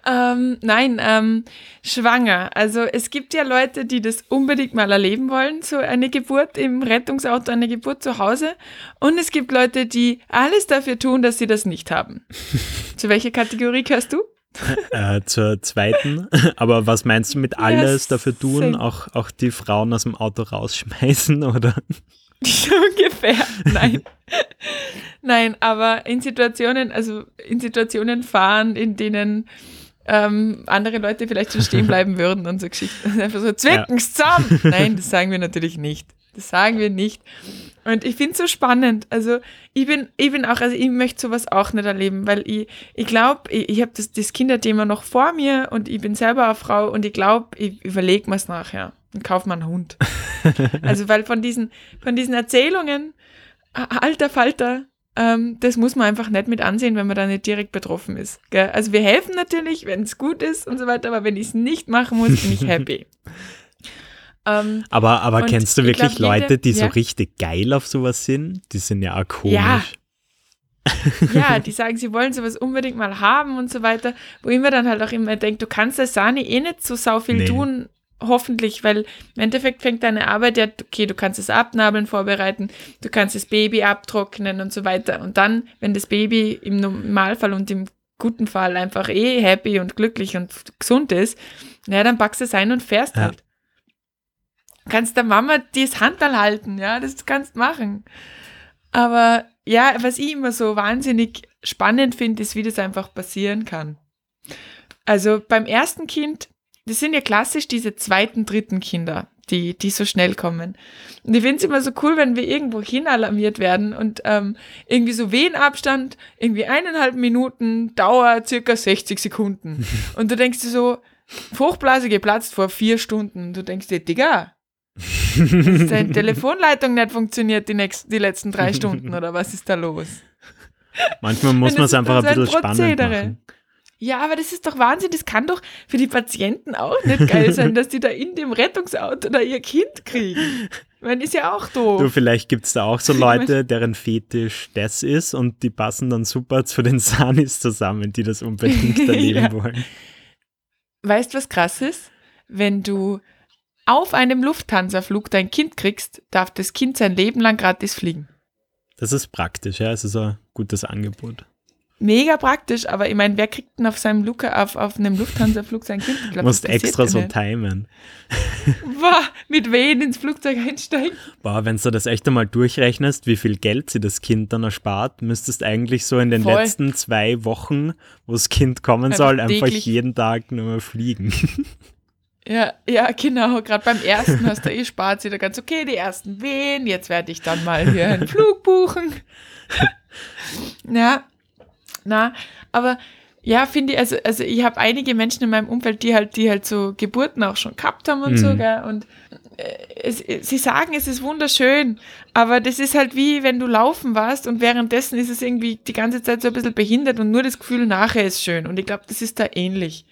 Ähm, 0.06 0.58
nein, 0.62 1.00
ähm, 1.02 1.46
schwanger. 1.84 2.50
Also 2.56 2.82
es 2.82 3.10
gibt 3.10 3.34
ja 3.34 3.44
Leute, 3.44 3.86
die 3.86 4.02
das 4.02 4.24
unbedingt 4.30 4.74
mal 4.74 4.92
erleben 4.92 5.30
wollen, 5.30 5.62
so 5.62 5.78
eine 5.78 6.10
Geburt 6.10 6.58
im 6.58 6.84
Rettungsauto, 6.84 7.52
eine 7.52 7.68
Geburt 7.68 8.04
zu 8.04 8.18
Hause. 8.18 8.56
Und 9.00 9.18
es 9.20 9.32
gibt 9.32 9.52
Leute, 9.52 9.86
die 9.86 10.20
alles 10.28 10.68
dafür 10.68 10.98
tun, 10.98 11.22
dass 11.22 11.38
sie 11.38 11.48
das 11.48 11.66
nicht 11.66 11.92
haben. 11.92 12.26
zu 12.98 13.10
welcher 13.10 13.32
Kategorie 13.32 13.84
gehörst 13.84 14.14
du? 14.14 14.24
äh, 14.92 15.22
zur 15.26 15.62
zweiten. 15.62 16.28
Aber 16.56 16.88
was 16.88 17.06
meinst 17.06 17.36
du 17.36 17.40
mit 17.40 17.58
alles 17.58 17.92
yes, 17.92 18.08
dafür 18.08 18.38
tun? 18.38 18.76
Auch, 18.76 19.08
auch 19.14 19.32
die 19.32 19.52
Frauen 19.52 19.94
aus 19.94 20.04
dem 20.04 20.16
Auto 20.16 20.44
rausschmeißen, 20.44 21.44
oder? 21.56 21.76
Ungefähr, 22.44 23.46
nein. 23.66 24.02
nein, 25.22 25.56
aber 25.60 26.08
in 26.08 26.22
Situationen, 26.22 26.92
also 26.92 27.26
in 27.48 27.60
Situationen 27.60 28.24
fahren, 28.24 28.76
in 28.76 28.96
denen 28.96 29.48
ähm, 30.06 30.64
andere 30.68 30.98
Leute 30.98 31.28
vielleicht 31.28 31.54
schon 31.54 31.62
stehen 31.62 31.88
bleiben 31.88 32.18
würden 32.18 32.48
und 32.48 32.60
so 32.60 32.70
Geschichten. 32.70 33.20
Einfach 33.22 33.40
so, 33.40 33.52
zwickens 33.52 34.18
ja. 34.18 34.38
zusammen! 34.40 34.60
Nein, 34.64 34.96
das 34.96 35.10
sagen 35.10 35.32
wir 35.32 35.40
natürlich 35.40 35.78
nicht. 35.78 36.08
Das 36.34 36.50
sagen 36.50 36.80
wir 36.80 36.90
nicht. 36.90 37.22
Und 37.84 38.06
ich 38.06 38.16
finde 38.16 38.32
es 38.32 38.38
so 38.38 38.48
spannend. 38.48 39.06
Also 39.10 39.40
ich 39.74 39.86
bin, 39.86 40.08
ich 40.16 40.32
bin 40.32 40.46
auch, 40.46 40.62
also 40.62 40.76
ich 40.76 40.90
möchte 40.90 41.20
sowas 41.20 41.48
auch 41.52 41.74
nicht 41.74 41.86
erleben, 41.86 42.26
weil 42.26 42.44
ich, 42.46 42.68
ich 42.94 43.06
glaube, 43.06 43.42
ich, 43.50 43.70
ich 43.70 43.82
habe 43.82 43.92
das, 43.96 44.12
das 44.12 44.32
Kinderthema 44.32 44.86
noch 44.86 45.04
vor 45.04 45.34
mir 45.34 45.70
und 45.72 45.90
ich 45.90 46.00
bin 46.00 46.16
selber 46.16 46.46
eine 46.46 46.56
Frau 46.56 46.90
und 46.90 47.04
ich 47.06 47.14
glaube, 47.14 47.48
ich 47.58 47.84
überlege 47.84 48.30
mir 48.30 48.38
es 48.38 48.48
nachher 48.48 48.94
und 49.14 49.24
kaufe 49.24 49.50
mir 49.50 49.56
einen 49.56 49.68
Hund. 49.68 49.98
also 50.84 51.10
weil 51.10 51.26
von 51.26 51.42
diesen, 51.42 51.72
von 52.02 52.16
diesen 52.16 52.34
Erzählungen, 52.34 53.14
alter 53.74 54.30
Falter, 54.30 54.86
ähm, 55.16 55.58
das 55.60 55.76
muss 55.76 55.96
man 55.96 56.08
einfach 56.08 56.30
nicht 56.30 56.48
mit 56.48 56.62
ansehen, 56.62 56.96
wenn 56.96 57.08
man 57.08 57.16
da 57.16 57.28
nicht 57.28 57.46
direkt 57.46 57.72
betroffen 57.72 58.16
ist. 58.16 58.40
Gell? 58.50 58.70
Also 58.70 58.94
wir 58.94 59.02
helfen 59.02 59.34
natürlich, 59.36 59.86
wenn 59.86 60.04
es 60.04 60.18
gut 60.18 60.42
ist 60.42 60.68
und 60.68 60.78
so 60.78 60.88
weiter, 60.88 61.10
aber 61.10 61.24
wenn 61.24 61.36
ich 61.36 61.48
es 61.48 61.54
nicht 61.54 61.90
machen 61.90 62.18
muss, 62.18 62.42
bin 62.42 62.54
ich 62.54 62.66
happy. 62.66 63.06
ähm, 64.46 64.84
aber 64.90 65.22
aber 65.22 65.42
kennst 65.44 65.78
du 65.78 65.84
wirklich 65.84 66.16
glaub, 66.16 66.40
Leute, 66.40 66.58
die 66.58 66.72
ja? 66.72 66.88
so 66.88 66.94
richtig 66.94 67.38
geil 67.38 67.74
auf 67.74 67.88
sowas 67.88 68.24
sind? 68.24 68.62
Die 68.72 68.80
sind 68.80 69.02
ja 69.02 69.22
auch 69.22 69.28
komisch. 69.28 69.54
Ja. 69.54 69.84
ja, 71.34 71.60
die 71.60 71.72
sagen, 71.72 71.98
sie 71.98 72.12
wollen 72.12 72.34
sowas 72.34 72.58
unbedingt 72.58 72.98
mal 72.98 73.20
haben 73.20 73.58
und 73.58 73.70
so 73.70 73.84
weiter, 73.84 74.16
wo 74.42 74.50
ich 74.50 74.60
mir 74.60 74.72
dann 74.72 74.88
halt 74.88 75.02
auch 75.04 75.12
immer 75.12 75.36
denke, 75.36 75.60
du 75.60 75.68
kannst 75.68 76.00
als 76.00 76.14
Sani 76.14 76.42
eh 76.42 76.60
nicht 76.60 76.86
so 76.86 76.96
sau 76.96 77.20
viel 77.20 77.36
nee. 77.36 77.46
tun, 77.46 77.90
hoffentlich, 78.22 78.84
weil 78.84 79.06
im 79.36 79.44
Endeffekt 79.44 79.82
fängt 79.82 80.04
deine 80.04 80.28
Arbeit 80.28 80.58
ja, 80.58 80.68
okay, 80.82 81.06
du 81.06 81.14
kannst 81.14 81.40
das 81.40 81.50
Abnabeln 81.50 82.08
vorbereiten, 82.08 82.70
du 83.02 83.10
kannst 83.10 83.36
das 83.36 83.46
Baby 83.46 83.84
abtrocknen 83.84 84.62
und 84.62 84.72
so 84.72 84.86
weiter. 84.86 85.22
Und 85.22 85.38
dann, 85.38 85.68
wenn 85.80 85.94
das 85.94 86.06
Baby 86.06 86.54
im 86.54 86.78
Normalfall 86.78 87.54
und 87.54 87.70
im 87.72 87.86
guten 88.18 88.48
Fall 88.48 88.78
einfach 88.78 89.10
eh 89.10 89.42
happy 89.42 89.80
und 89.80 89.96
glücklich 89.96 90.38
und 90.38 90.52
gesund 90.80 91.12
ist, 91.12 91.38
naja, 91.88 92.04
dann 92.04 92.18
packst 92.18 92.42
du 92.42 92.46
es 92.46 92.54
ein 92.54 92.72
und 92.72 92.84
fährst 92.84 93.16
ja. 93.16 93.24
halt. 93.24 93.44
Kannst 94.90 95.18
der 95.18 95.24
Mama 95.24 95.60
das 95.76 96.00
Handel 96.00 96.40
halten, 96.40 96.78
ja, 96.78 97.00
das 97.00 97.26
kannst 97.26 97.56
du 97.56 97.60
machen. 97.60 98.04
Aber 98.92 99.46
ja, 99.66 99.96
was 100.02 100.18
ich 100.18 100.34
immer 100.34 100.52
so 100.52 100.76
wahnsinnig 100.76 101.48
spannend 101.64 102.16
finde, 102.16 102.42
ist, 102.42 102.56
wie 102.56 102.64
das 102.64 102.80
einfach 102.80 103.14
passieren 103.14 103.66
kann. 103.66 103.98
Also 105.06 105.42
beim 105.48 105.66
ersten 105.66 106.08
Kind, 106.08 106.50
das 106.86 107.00
sind 107.00 107.14
ja 107.14 107.22
klassisch 107.22 107.68
diese 107.68 107.96
zweiten, 107.96 108.46
dritten 108.46 108.80
Kinder, 108.80 109.28
die, 109.50 109.78
die 109.78 109.92
so 109.92 110.06
schnell 110.06 110.36
kommen. 110.36 110.78
Und 111.24 111.34
ich 111.36 111.42
finde 111.42 111.58
es 111.58 111.64
immer 111.64 111.82
so 111.82 111.92
cool, 112.02 112.18
wenn 112.18 112.36
wir 112.36 112.48
irgendwo 112.48 112.82
hin 112.82 113.08
alarmiert 113.08 113.60
werden 113.60 113.94
und 113.94 114.22
ähm, 114.26 114.56
irgendwie 114.88 115.14
so 115.14 115.32
Wehenabstand, 115.32 116.18
irgendwie 116.38 116.66
eineinhalb 116.66 117.16
Minuten, 117.16 117.94
Dauer 117.96 118.44
circa 118.46 118.76
60 118.76 119.20
Sekunden. 119.20 119.86
und 120.16 120.32
du 120.32 120.36
denkst 120.36 120.60
dir 120.62 120.70
so, 120.70 120.98
Hochblase 121.60 122.10
geplatzt 122.10 122.54
vor 122.54 122.70
vier 122.70 122.98
Stunden. 122.98 123.54
Du 123.54 123.64
denkst 123.64 123.88
dir, 123.88 124.00
Digga, 124.00 124.54
dass 124.96 125.88
deine 125.88 126.12
Telefonleitung 126.14 126.94
nicht 126.96 127.12
funktioniert 127.12 127.70
die, 127.70 127.74
nächsten, 127.74 128.10
die 128.10 128.18
letzten 128.18 128.52
drei 128.52 128.74
Stunden 128.74 129.14
oder 129.14 129.34
was 129.34 129.54
ist 129.54 129.70
da 129.70 129.76
los? 129.76 130.08
Manchmal 131.22 131.54
muss 131.54 131.76
man 131.76 131.86
es 131.86 131.94
einfach 131.94 132.18
ein 132.18 132.36
bisschen 132.36 132.48
spannend 132.48 133.00
machen. 133.00 133.38
Ja, 134.04 134.26
aber 134.26 134.36
das 134.36 134.52
ist 134.52 134.66
doch 134.66 134.80
Wahnsinn. 134.80 135.12
Das 135.12 135.26
kann 135.26 135.46
doch 135.46 135.62
für 135.88 135.98
die 135.98 136.08
Patienten 136.08 136.74
auch 136.74 136.98
nicht 137.06 137.28
geil 137.28 137.54
sein, 137.54 137.76
dass 137.76 137.88
die 137.88 138.00
da 138.00 138.08
in 138.08 138.34
dem 138.34 138.52
Rettungsauto 138.52 139.30
da 139.30 139.40
ihr 139.42 139.62
Kind 139.62 140.06
kriegen. 140.06 140.70
Meine, 141.02 141.24
ist 141.24 141.36
ja 141.36 141.56
auch 141.56 141.68
doof. 141.68 142.02
Du, 142.02 142.10
vielleicht 142.10 142.50
gibt 142.50 142.66
es 142.66 142.74
da 142.74 142.84
auch 142.84 143.00
so 143.00 143.14
Leute, 143.14 143.64
deren 143.66 143.94
Fetisch 143.94 144.72
das 144.74 145.04
ist 145.04 145.36
und 145.36 145.62
die 145.62 145.70
passen 145.70 146.10
dann 146.10 146.26
super 146.26 146.66
zu 146.66 146.82
den 146.82 146.98
Sanis 146.98 147.60
zusammen, 147.60 148.12
die 148.12 148.24
das 148.24 148.42
unbedingt 148.42 148.98
erleben 149.08 149.44
ja. 149.44 149.52
wollen. 149.52 149.86
Weißt 151.04 151.34
du, 151.34 151.38
was 151.38 151.48
krass 151.48 151.80
ist? 151.82 152.10
Wenn 152.48 152.82
du 152.82 153.20
auf 153.86 154.16
einem 154.16 154.44
Lufthansa-Flug 154.44 155.30
dein 155.30 155.52
Kind 155.52 155.78
kriegst, 155.78 156.24
darf 156.32 156.50
das 156.50 156.74
Kind 156.74 156.98
sein 156.98 157.16
Leben 157.16 157.40
lang 157.40 157.56
gratis 157.56 157.94
fliegen. 157.94 158.28
Das 158.98 159.14
ist 159.14 159.28
praktisch, 159.28 159.80
ja. 159.80 159.92
Es 159.92 160.04
ist 160.04 160.16
ein 160.16 160.40
gutes 160.56 160.84
Angebot 160.84 161.46
mega 162.02 162.38
praktisch, 162.38 162.88
aber 162.88 163.08
ich 163.08 163.16
meine, 163.16 163.38
wer 163.38 163.48
kriegt 163.48 163.80
denn 163.80 163.86
auf 163.86 163.98
seinem 163.98 164.24
Luca, 164.24 164.62
auf, 164.62 164.76
auf 164.76 164.98
einem 164.98 165.18
Lufthansa-Flug 165.18 165.86
sein 165.86 166.00
Kind? 166.00 166.18
Du 166.34 166.42
musst 166.42 166.68
extra 166.68 167.08
so 167.08 167.22
timen. 167.22 167.88
Boah, 169.00 169.22
mit 169.48 169.72
wen 169.72 170.02
ins 170.02 170.18
Flugzeug 170.18 170.58
einsteigen? 170.58 171.18
Boah, 171.42 171.66
wenn 171.66 171.78
du 171.78 171.92
das 171.92 172.06
echt 172.06 172.28
einmal 172.28 172.48
durchrechnest, 172.48 173.28
wie 173.28 173.36
viel 173.36 173.58
Geld 173.58 173.90
sie 173.90 174.00
das 174.00 174.22
Kind 174.22 174.54
dann 174.54 174.64
erspart, 174.64 175.22
müsstest 175.22 175.64
eigentlich 175.64 176.06
so 176.06 176.20
in 176.20 176.30
den 176.30 176.44
Voll. 176.44 176.54
letzten 176.56 176.94
zwei 176.94 177.44
Wochen, 177.46 177.94
wo 178.26 178.34
das 178.34 178.50
Kind 178.50 178.84
kommen 178.84 179.12
soll, 179.14 179.40
einfach 179.40 179.68
täglich. 179.68 179.86
jeden 179.86 180.16
Tag 180.16 180.52
nur 180.52 180.82
fliegen. 180.82 181.34
Ja, 182.48 182.74
ja, 182.90 183.12
genau. 183.12 183.62
Gerade 183.62 183.86
beim 183.86 184.02
ersten 184.02 184.46
hast 184.48 184.66
du 184.66 184.72
eh 184.72 184.84
spart 184.84 185.22
sie 185.22 185.30
da 185.30 185.38
ganz 185.38 185.60
okay, 185.60 185.86
die 185.86 185.96
ersten 185.96 186.42
Wehen, 186.42 186.88
jetzt 186.88 187.10
werde 187.10 187.32
ich 187.32 187.42
dann 187.42 187.64
mal 187.64 187.88
hier 187.88 188.08
einen 188.08 188.28
Flug 188.28 188.64
buchen. 188.64 189.14
ja, 190.92 191.24
na, 192.04 192.34
aber 192.72 192.98
ja, 193.44 193.66
finde 193.66 193.94
ich, 193.94 194.00
also, 194.00 194.18
also 194.24 194.44
ich 194.44 194.64
habe 194.64 194.78
einige 194.78 195.16
Menschen 195.16 195.44
in 195.44 195.50
meinem 195.50 195.68
Umfeld, 195.68 196.04
die 196.04 196.14
halt, 196.14 196.36
die 196.36 196.50
halt 196.50 196.66
so 196.66 196.94
Geburten 196.96 197.42
auch 197.44 197.58
schon 197.58 197.76
gehabt 197.76 198.08
haben 198.08 198.22
und 198.22 198.34
mhm. 198.34 198.38
so, 198.38 198.56
gell? 198.56 198.84
Und 198.88 199.08
äh, 199.58 199.78
es, 200.04 200.24
sie 200.48 200.58
sagen, 200.60 200.94
es 200.96 201.08
ist 201.08 201.24
wunderschön, 201.24 202.00
aber 202.36 202.60
das 202.60 202.78
ist 202.78 202.94
halt 202.94 203.16
wie, 203.16 203.42
wenn 203.42 203.60
du 203.60 203.66
laufen 203.66 204.14
warst 204.14 204.46
und 204.46 204.62
währenddessen 204.62 205.18
ist 205.18 205.30
es 205.30 205.42
irgendwie 205.42 205.78
die 205.78 205.94
ganze 205.94 206.22
Zeit 206.22 206.44
so 206.44 206.50
ein 206.50 206.54
bisschen 206.54 206.74
behindert 206.74 207.20
und 207.20 207.32
nur 207.32 207.42
das 207.42 207.58
Gefühl 207.58 207.88
nachher 207.88 208.26
ist 208.26 208.44
schön. 208.44 208.68
Und 208.68 208.78
ich 208.78 208.86
glaube, 208.86 209.04
das 209.08 209.24
ist 209.24 209.40
da 209.40 209.48
ähnlich. 209.56 210.06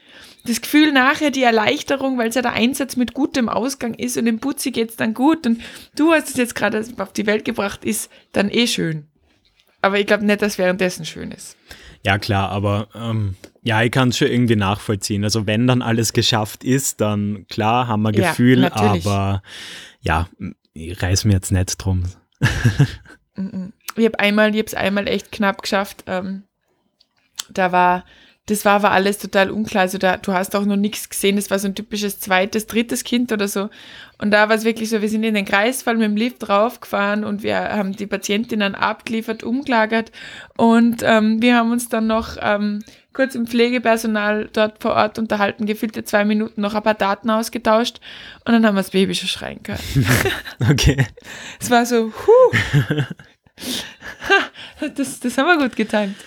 Das 0.46 0.62
Gefühl 0.62 0.91
nachher, 0.91 1.29
die 1.29 1.43
Erleichterung, 1.43 2.17
weil 2.17 2.29
es 2.29 2.36
ja 2.36 2.41
der 2.41 2.53
Einsatz 2.53 2.96
mit 2.96 3.13
gutem 3.13 3.48
Ausgang 3.48 3.93
ist 3.93 4.17
und 4.17 4.25
dem 4.25 4.39
Putzi 4.39 4.72
geht's 4.72 4.96
dann 4.96 5.13
gut 5.13 5.46
und 5.46 5.62
du 5.96 6.13
hast 6.13 6.29
es 6.29 6.38
jetzt 6.38 6.55
gerade 6.55 6.84
auf 6.98 7.13
die 7.13 7.27
Welt 7.27 7.46
gebracht, 7.46 7.86
ist 7.86 8.10
dann 8.31 8.50
eh 8.50 8.65
schön. 8.65 9.05
Aber 9.81 10.00
ich 10.00 10.07
glaube 10.07 10.25
nicht, 10.25 10.41
dass 10.41 10.57
währenddessen 10.57 11.05
schön 11.05 11.31
ist. 11.31 11.57
Ja, 12.05 12.17
klar, 12.17 12.50
aber 12.50 12.88
ähm, 12.95 13.36
ja, 13.62 13.83
ich 13.83 13.91
kann 13.91 14.09
es 14.09 14.17
schon 14.17 14.29
irgendwie 14.29 14.55
nachvollziehen. 14.55 15.24
Also 15.24 15.48
wenn 15.48 15.67
dann 15.67 15.81
alles 15.81 16.13
geschafft 16.13 16.63
ist, 16.63 17.01
dann 17.01 17.45
klar 17.50 17.88
haben 17.88 18.01
wir 18.03 18.12
Gefühl, 18.12 18.63
ja, 18.63 18.74
aber 18.74 19.41
ja, 20.01 20.29
ich 20.74 21.01
reiß 21.01 21.25
mir 21.25 21.33
jetzt 21.33 21.51
nicht 21.51 21.75
drum. 21.83 22.03
ich 23.95 24.05
habe 24.05 24.19
einmal, 24.19 24.51
ich 24.51 24.59
habe 24.59 24.67
es 24.67 24.74
einmal 24.75 25.07
echt 25.07 25.31
knapp 25.31 25.62
geschafft. 25.62 26.05
Ähm, 26.07 26.43
da 27.50 27.71
war 27.71 28.05
das 28.50 28.65
war 28.65 28.74
aber 28.74 28.91
alles 28.91 29.20
total 29.20 29.51
unklar. 29.51 29.82
Also 29.82 30.00
da, 30.00 30.18
du 30.18 30.34
hast 30.34 30.56
auch 30.56 30.65
noch 30.65 30.75
nichts 30.75 31.08
gesehen. 31.08 31.36
Das 31.36 31.51
war 31.51 31.60
so 31.60 31.68
ein 31.68 31.75
typisches 31.75 32.20
zweites, 32.20 32.65
drittes 32.65 33.03
Kind 33.03 33.32
oder 33.32 33.48
so. 33.48 33.70
Und 34.18 34.32
da 34.32 34.50
war 34.50 34.56
es 34.56 34.65
wirklich 34.65 34.89
so, 34.89 35.01
wir 35.01 35.10
sind 35.10 35.24
in 35.24 35.36
den 35.36 35.46
Kreisfall 35.46 35.96
mit 35.96 36.06
dem 36.06 36.18
Lift 36.18 36.50
raufgefahren 36.50 37.24
und 37.24 37.44
wir 37.44 37.58
haben 37.58 37.96
die 37.96 38.08
Patientinnen 38.08 38.74
abgeliefert, 38.74 39.44
umgelagert 39.44 40.12
und 40.58 41.03
ähm, 41.03 41.41
wir 41.41 41.56
haben 41.56 41.72
uns 41.72 41.88
dann 41.88 42.08
noch 42.08 42.36
ähm, 42.41 42.84
kurz 43.13 43.36
im 43.36 43.48
Pflegepersonal 43.48 44.50
dort 44.51 44.82
vor 44.82 44.96
Ort 44.96 45.20
unterhalten, 45.20 45.65
gefühlte 45.65 46.03
zwei 46.03 46.25
Minuten 46.25 46.60
noch 46.60 46.74
ein 46.74 46.84
paar 46.84 46.96
Daten 46.96 47.29
ausgetauscht 47.29 48.01
und 48.46 48.51
dann 48.51 48.65
haben 48.65 48.75
wir 48.75 48.82
das 48.82 48.91
Baby 48.91 49.15
schon 49.15 49.29
schreien 49.29 49.63
können. 49.63 49.79
okay. 50.70 51.08
Es 51.62 51.70
war 51.70 51.86
so, 51.86 52.12
huh. 52.12 53.03
das, 54.96 55.22
das 55.22 55.38
haben 55.38 55.48
wir 55.48 55.65
gut 55.65 55.77
getimt. 55.77 56.18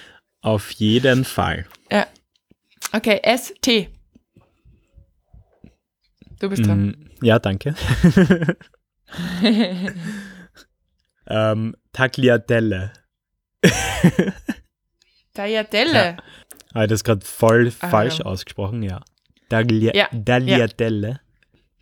Auf 0.43 0.73
jeden 0.73 1.25
Fall. 1.25 1.67
Ja. 1.91 2.07
Okay, 2.93 3.21
S-T. 3.23 3.89
Du 6.41 6.51
bist 6.51 6.67
dran. 6.67 6.87
Mm, 6.89 7.11
ja, 7.23 7.39
danke. 7.39 7.77
ähm, 11.29 11.77
Tagliatelle. 11.93 12.93
Tagliatelle. 15.35 15.93
Ja. 15.95 16.17
Habe 16.75 16.85
ich 16.85 16.91
das 16.91 17.05
gerade 17.05 17.25
voll 17.25 17.73
ah, 17.81 17.89
falsch 17.89 18.21
ausgesprochen? 18.21 18.83
Ja. 18.83 19.01
Taglia 19.49 19.95
ja. 19.95 20.09
Tagliatelle. 20.09 21.21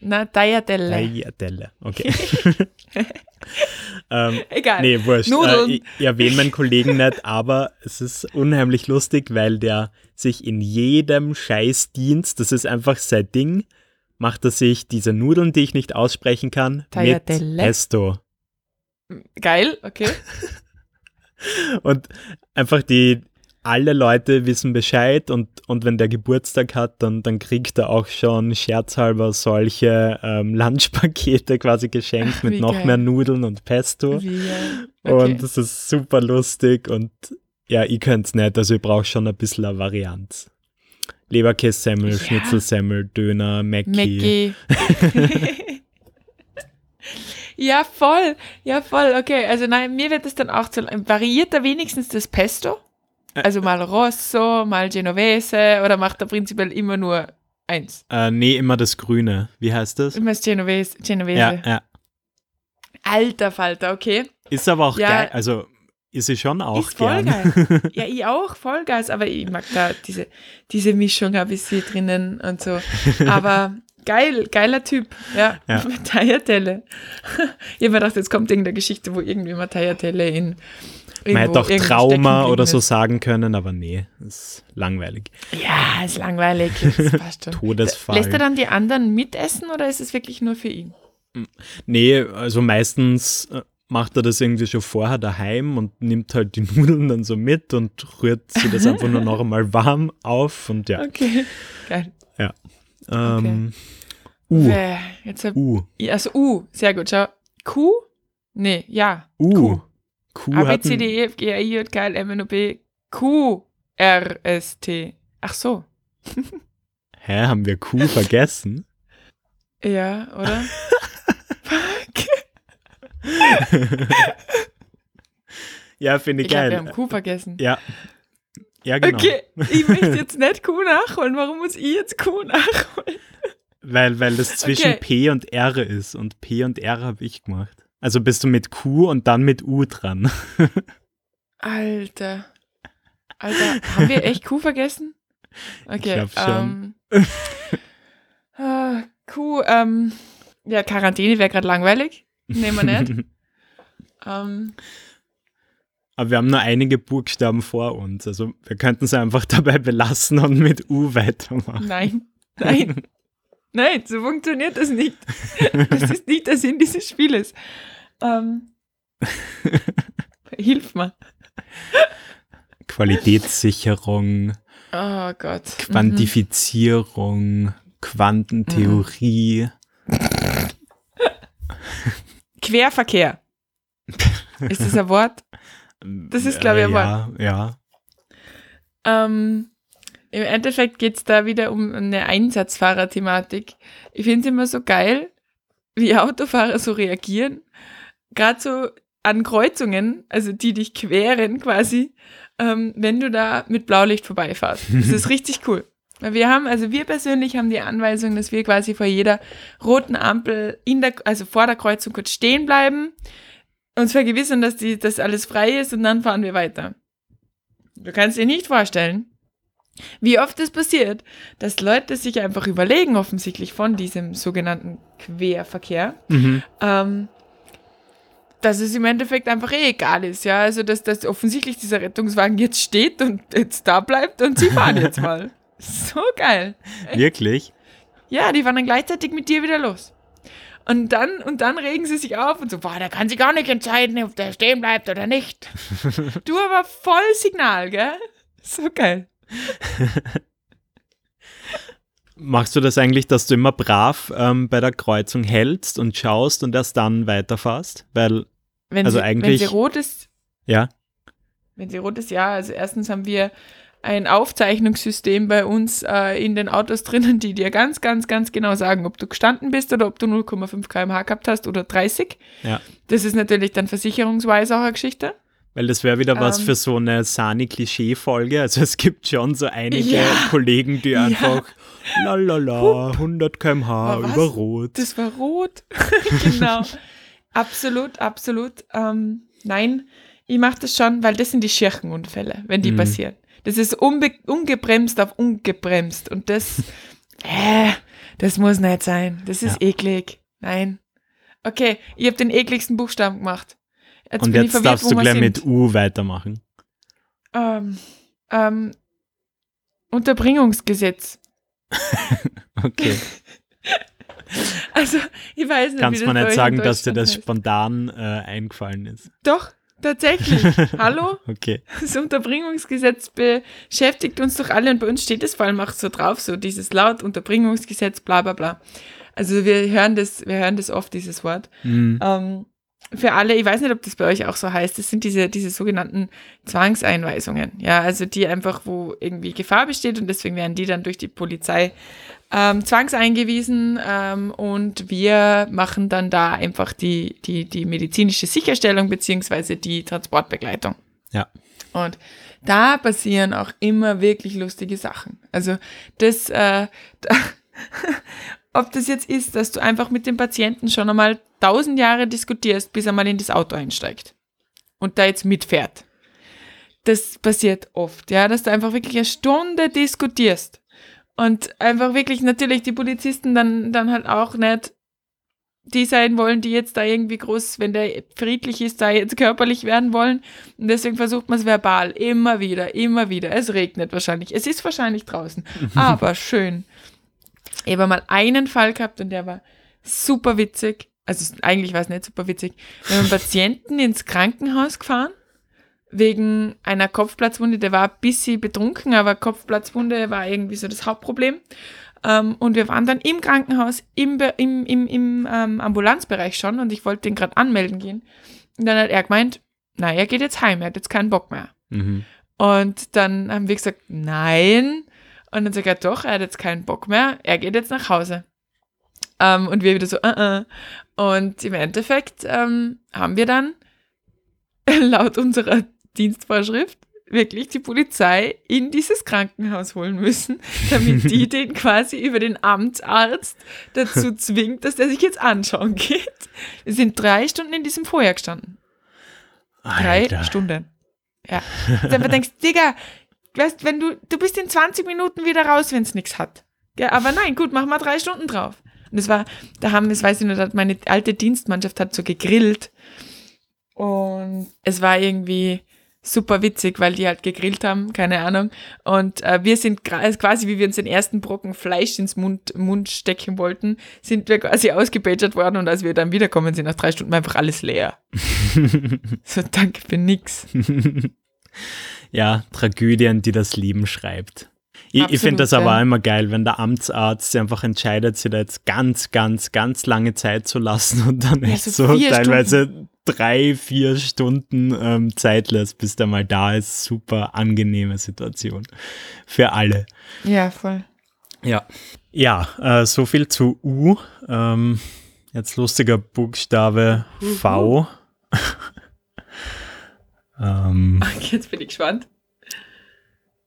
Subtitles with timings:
[0.01, 0.91] Na, Tagliatelle.
[0.91, 2.13] Tagliatelle, okay.
[4.11, 4.83] ähm, Egal.
[4.83, 5.31] Nee, wurscht.
[5.31, 10.47] Äh, ich, ich erwähne meinen Kollegen nicht, aber es ist unheimlich lustig, weil der sich
[10.47, 13.65] in jedem Scheißdienst, das ist einfach sein Ding,
[14.19, 18.19] macht er sich diese Nudeln, die ich nicht aussprechen kann, mit Pesto.
[19.41, 20.09] Geil, okay.
[21.83, 22.09] Und
[22.55, 23.23] einfach die,
[23.63, 28.07] alle Leute wissen Bescheid und, und wenn der Geburtstag hat, dann, dann kriegt er auch
[28.07, 32.87] schon scherzhalber solche ähm, Lunchpakete quasi geschenkt mit noch geil.
[32.87, 34.17] mehr Nudeln und Pesto.
[34.17, 35.13] Okay.
[35.13, 37.11] Und das ist super lustig und
[37.69, 40.51] ja, ich könnte es nicht, also ich brauche schon ein bisschen eine Varianz.
[41.29, 42.19] Leberkässemmel, ja.
[42.19, 43.91] Schnitzelsemmel, Döner, Mackie.
[43.91, 44.55] Mackie.
[47.57, 48.35] ja, voll.
[48.65, 49.15] Ja, voll.
[49.17, 52.79] Okay, also nein, mir wird es dann auch zu variiert da wenigstens das Pesto?
[53.35, 57.29] Also mal Rosso, mal Genovese oder macht er prinzipiell immer nur
[57.67, 58.05] eins?
[58.11, 59.49] Äh, nee, immer das Grüne.
[59.59, 60.17] Wie heißt das?
[60.17, 60.99] Immer das Genovese.
[60.99, 61.39] Genovese.
[61.39, 61.83] Ja, ja.
[63.03, 64.29] Alter Falter, okay.
[64.51, 65.09] Ist aber auch ja.
[65.09, 65.31] geil.
[65.33, 65.67] Also
[66.13, 67.53] ist sie schon auch ist voll gern.
[67.55, 67.83] Geil.
[67.95, 70.27] Ja, ich auch, Vollgas, aber ich mag da diese,
[70.73, 72.81] diese Mischung ein bisschen drinnen und so.
[73.29, 75.09] Aber Geil, geiler Typ.
[75.37, 75.85] Ja, ja.
[76.05, 76.83] Tagliatelle.
[77.79, 80.57] ich habe mir gedacht, jetzt kommt irgendeine Geschichte, wo irgendwie mal Tagliatelle in
[81.27, 85.31] man hätte auch Trauma oder so sagen können, aber nee, ist langweilig.
[85.53, 86.73] Ja, ist langweilig.
[87.51, 88.17] Todesfall.
[88.17, 90.95] Lässt er dann die anderen mitessen oder ist es wirklich nur für ihn?
[91.87, 96.61] Nee, also meistens äh, macht er das irgendwie schon vorher daheim und nimmt halt die
[96.75, 100.89] Nudeln dann so mit und rührt sie das einfach nur noch einmal warm auf und
[100.89, 101.03] ja.
[101.03, 101.45] Okay,
[101.89, 102.13] geil.
[102.39, 102.55] Ja.
[103.11, 103.73] Ähm,
[104.49, 104.65] okay.
[104.69, 104.73] U.
[105.25, 105.83] Jetzt hab, U.
[106.09, 107.11] Also U, sehr gut.
[107.11, 107.27] Schau.
[107.65, 107.93] Q?
[108.55, 109.29] Nee, ja.
[109.39, 109.51] U.
[109.51, 109.81] Q.
[110.35, 112.41] Q A, B, C, D, E, F, G, H, I, J, K, L, M, N,
[112.43, 113.65] O, P, Q,
[113.97, 115.17] R, S, T.
[115.41, 115.85] Ach so.
[117.19, 118.87] Hä, haben wir Q vergessen?
[119.83, 120.65] Ja, oder?
[125.99, 126.71] ja, finde ich, ich geil.
[126.71, 127.57] Glaub, wir haben Q vergessen.
[127.61, 127.79] Ja.
[128.83, 129.19] Ja, genau.
[129.19, 131.37] Okay, ich möchte jetzt nicht Q nachholen.
[131.37, 133.19] Warum muss ich jetzt Q nachholen?
[133.83, 135.01] Weil, weil das zwischen okay.
[135.01, 137.85] P und R ist und P und R habe ich gemacht.
[138.01, 140.31] Also bist du mit Q und dann mit U dran.
[141.59, 142.47] Alter.
[143.39, 145.15] Alter, haben wir echt Q vergessen?
[145.87, 146.25] Okay.
[146.25, 146.33] Ich.
[146.37, 146.95] Ähm,
[148.59, 150.13] uh, Q, ähm,
[150.65, 152.27] ja, Quarantäne wäre gerade langweilig.
[152.49, 153.27] Nehmen wir nicht.
[154.27, 154.75] ähm,
[156.17, 158.27] aber wir haben nur einige Buchstaben vor uns.
[158.27, 161.87] Also wir könnten es einfach dabei belassen und mit U weitermachen.
[161.87, 162.29] Nein,
[162.59, 163.03] nein.
[163.73, 165.17] Nein, so funktioniert das nicht.
[165.91, 167.55] Das ist nicht der Sinn dieses Spieles.
[168.21, 168.73] Ähm,
[170.57, 171.15] hilf mir.
[172.89, 174.53] Qualitätssicherung.
[174.93, 175.63] Oh Gott.
[175.79, 177.75] Quantifizierung, mhm.
[178.01, 179.69] Quantentheorie.
[182.61, 183.41] Querverkehr.
[184.69, 185.45] Ist das ein Wort?
[186.01, 187.39] Das ist, glaube ich, ein Wort.
[187.39, 187.77] Ja, ja.
[189.05, 189.70] Ähm,
[190.31, 193.75] Im Endeffekt geht es da wieder um eine Einsatzfahrer-Thematik.
[194.13, 195.31] Ich finde es immer so geil,
[195.97, 197.63] wie Autofahrer so reagieren
[198.35, 198.89] gerade so
[199.23, 202.15] an Kreuzungen, also die dich queren quasi,
[202.59, 204.85] ähm, wenn du da mit Blaulicht vorbeifährst.
[204.93, 205.87] Das ist richtig cool.
[206.21, 209.41] Wir haben, also wir persönlich haben die Anweisung, dass wir quasi vor jeder
[209.83, 213.13] roten Ampel in der, also vor der Kreuzung kurz stehen bleiben,
[213.97, 216.95] uns vergewissern, dass die, dass alles frei ist und dann fahren wir weiter.
[217.97, 219.30] Du kannst dir nicht vorstellen,
[220.21, 221.25] wie oft es passiert,
[221.59, 226.63] dass Leute sich einfach überlegen, offensichtlich von diesem sogenannten Querverkehr, mhm.
[226.81, 227.29] ähm,
[228.61, 230.61] dass es im Endeffekt einfach eh egal ist, ja.
[230.61, 234.97] Also, dass, dass offensichtlich dieser Rettungswagen jetzt steht und jetzt da bleibt und sie fahren
[234.97, 235.51] jetzt mal.
[235.79, 236.75] So geil.
[237.15, 237.73] Wirklich?
[238.29, 240.13] Ja, die fahren dann gleichzeitig mit dir wieder los.
[240.91, 243.53] Und dann, und dann regen sie sich auf und so, boah, der kann sich gar
[243.53, 245.69] nicht entscheiden, ob der stehen bleibt oder nicht.
[246.45, 248.15] du aber voll Signal, gell?
[248.63, 249.30] So geil.
[252.37, 256.63] Machst du das eigentlich, dass du immer brav ähm, bei der Kreuzung hältst und schaust
[256.65, 258.07] und erst dann weiterfährst?
[258.15, 258.47] Weil,
[258.89, 259.61] wenn also sie, eigentlich.
[259.61, 260.31] Wenn sie rot ist.
[260.65, 260.89] Ja.
[261.77, 262.53] Wenn sie rot ist, ja.
[262.53, 263.51] Also, erstens haben wir
[264.03, 268.75] ein Aufzeichnungssystem bei uns äh, in den Autos drinnen, die dir ganz, ganz, ganz genau
[268.75, 272.39] sagen, ob du gestanden bist oder ob du 0,5 km/h gehabt hast oder 30.
[272.63, 272.81] Ja.
[273.09, 275.35] Das ist natürlich dann versicherungsweise auch eine Geschichte.
[275.75, 276.65] Weil das wäre wieder was Ähm.
[276.67, 278.61] für so eine Sani-Klischee-Folge.
[278.61, 280.25] Also es gibt schon so einige Ja.
[280.51, 281.27] Kollegen, die Ja.
[281.27, 281.63] einfach
[282.25, 284.99] lalala, 100 km/h über Rot.
[284.99, 285.85] Das war rot.
[286.43, 286.83] genau.
[287.53, 288.85] absolut, absolut.
[288.93, 290.09] Ähm, nein,
[290.47, 292.97] ich mache das schon, weil das sind die Schirchenunfälle, wenn die Mhm.
[292.97, 293.35] passieren.
[293.63, 296.31] Das ist ungebremst auf ungebremst.
[296.31, 296.83] Und das,
[297.45, 297.91] äh,
[298.39, 299.43] das muss nicht sein.
[299.47, 300.41] Das ist eklig.
[300.61, 300.99] Nein.
[301.63, 303.77] Okay, ich habe den ekligsten Buchstaben gemacht.
[304.33, 305.41] Jetzt Und jetzt verwirrt, darfst du gleich sind.
[305.41, 306.61] mit U weitermachen.
[307.53, 307.99] Ähm,
[308.51, 308.93] ähm,
[310.11, 311.39] Unterbringungsgesetz.
[312.83, 313.15] Okay.
[314.95, 315.19] Also,
[315.55, 319.27] ich weiß nicht, Kannst man nicht sagen, dass dir das Deutschland spontan äh, eingefallen ist.
[319.27, 319.33] heißt.
[319.45, 319.71] Doch,
[320.03, 320.65] tatsächlich.
[320.99, 321.39] Hallo?
[321.47, 321.83] Okay.
[322.01, 326.09] Das Unterbringungsgesetz beschäftigt uns doch alle und bei uns steht es vor allem auch so
[326.09, 328.81] drauf, so dieses laut Unterbringungsgesetz, bla bla bla.
[329.37, 331.71] Also wir hören das, wir hören das oft, dieses Wort.
[331.85, 332.19] Mhm.
[332.21, 332.67] Ähm,
[333.15, 335.49] für alle, ich weiß nicht, ob das bei euch auch so heißt, das sind diese,
[335.49, 336.29] diese sogenannten
[336.65, 337.73] Zwangseinweisungen.
[337.79, 341.29] Ja, also die einfach, wo irgendwie Gefahr besteht und deswegen werden die dann durch die
[341.29, 341.93] Polizei
[342.53, 349.77] ähm, zwangseingewiesen ähm, und wir machen dann da einfach die, die, die medizinische Sicherstellung beziehungsweise
[349.77, 350.95] die Transportbegleitung.
[351.33, 351.49] Ja.
[351.93, 352.19] Und
[352.63, 355.41] da passieren auch immer wirklich lustige Sachen.
[355.51, 355.79] Also
[356.19, 356.87] das, äh,
[357.21, 357.37] da,
[358.73, 362.93] ob das jetzt ist, dass du einfach mit dem Patienten schon einmal tausend Jahre diskutierst,
[362.93, 364.35] bis er mal in das Auto einsteigt
[364.99, 366.05] und da jetzt mitfährt.
[367.05, 370.83] Das passiert oft, ja, dass du einfach wirklich eine Stunde diskutierst
[371.37, 374.93] Und einfach wirklich natürlich die Polizisten dann, dann halt auch nicht
[375.85, 379.85] die sein wollen, die jetzt da irgendwie groß, wenn der friedlich ist, da jetzt körperlich
[379.85, 380.43] werden wollen.
[380.77, 382.11] Und deswegen versucht man es verbal.
[382.11, 383.51] Immer wieder, immer wieder.
[383.51, 384.55] Es regnet wahrscheinlich.
[384.55, 385.65] Es ist wahrscheinlich draußen.
[385.95, 386.85] aber schön.
[387.85, 389.63] Ich habe mal einen Fall gehabt und der war
[390.03, 391.11] super witzig.
[391.27, 392.75] Also eigentlich war es nicht super witzig.
[393.07, 395.33] Wir haben einen Patienten ins Krankenhaus gefahren
[396.11, 397.79] wegen einer Kopfplatzwunde.
[397.79, 401.61] Der war ein bisschen betrunken, aber Kopfplatzwunde war irgendwie so das Hauptproblem.
[402.25, 406.93] Ähm, und wir waren dann im Krankenhaus, im, im, im, im ähm, Ambulanzbereich schon und
[406.93, 408.23] ich wollte den gerade anmelden gehen.
[408.79, 409.61] Und dann hat er gemeint,
[409.97, 411.71] na, er geht jetzt heim, er hat jetzt keinen Bock mehr.
[411.89, 412.25] Mhm.
[412.59, 415.05] Und dann haben wir gesagt, nein.
[415.51, 418.09] Und dann sagt er, doch, er hat jetzt keinen Bock mehr, er geht jetzt nach
[418.09, 418.45] Hause.
[419.39, 420.67] Ähm, und wir wieder so, uh -uh.
[421.17, 423.75] Und im Endeffekt ähm, haben wir dann
[425.01, 425.85] laut unserer
[426.17, 426.99] Dienstvorschrift
[427.31, 430.61] wirklich die Polizei in dieses Krankenhaus holen müssen,
[430.91, 433.57] damit die den quasi über den Amtsarzt
[433.95, 436.29] dazu zwingt, dass der sich jetzt anschauen geht.
[436.85, 438.79] Wir sind drei Stunden in diesem Feuer gestanden.
[439.83, 440.45] Drei Alter.
[440.45, 440.87] Stunden.
[441.49, 441.63] Ja.
[442.03, 442.95] Und dann denkst, Digga,
[443.55, 446.65] weißt, wenn du, du bist in 20 Minuten wieder raus, wenn es nichts hat.
[446.99, 448.83] Ja, aber nein, gut, mach mal drei Stunden drauf.
[449.11, 449.45] Und es war,
[449.81, 452.93] da haben, das weiß ich nur, meine alte Dienstmannschaft hat so gegrillt.
[453.95, 455.83] Und es war irgendwie,
[456.23, 458.71] super witzig, weil die halt gegrillt haben, keine Ahnung.
[459.05, 462.77] Und äh, wir sind also quasi, wie wir uns den ersten Brocken Fleisch ins Mund,
[462.77, 466.95] Mund stecken wollten, sind wir quasi ausgebätschert worden und als wir dann wiederkommen sind, nach
[466.95, 468.19] drei Stunden einfach alles leer.
[469.45, 470.67] so, danke für nix.
[472.31, 474.71] ja, Tragödien, die das Leben schreibt.
[475.13, 476.03] Ich, ich finde das aber ja.
[476.03, 480.69] immer geil, wenn der Amtsarzt einfach entscheidet, sich da jetzt ganz, ganz, ganz lange Zeit
[480.69, 485.99] zu lassen und dann ja, echt so, teilweise Stunden drei, vier Stunden ähm, Zeit lässt,
[485.99, 487.05] bis der mal da ist.
[487.05, 488.83] Super angenehme Situation
[489.47, 490.07] für alle.
[490.45, 491.05] Ja, voll.
[491.63, 491.87] Ja,
[492.33, 494.17] ja äh, so viel zu U.
[494.49, 495.01] Ähm,
[495.53, 497.55] jetzt lustiger Buchstabe Uhu.
[497.55, 498.09] V.
[500.61, 502.29] ähm, jetzt bin ich gespannt.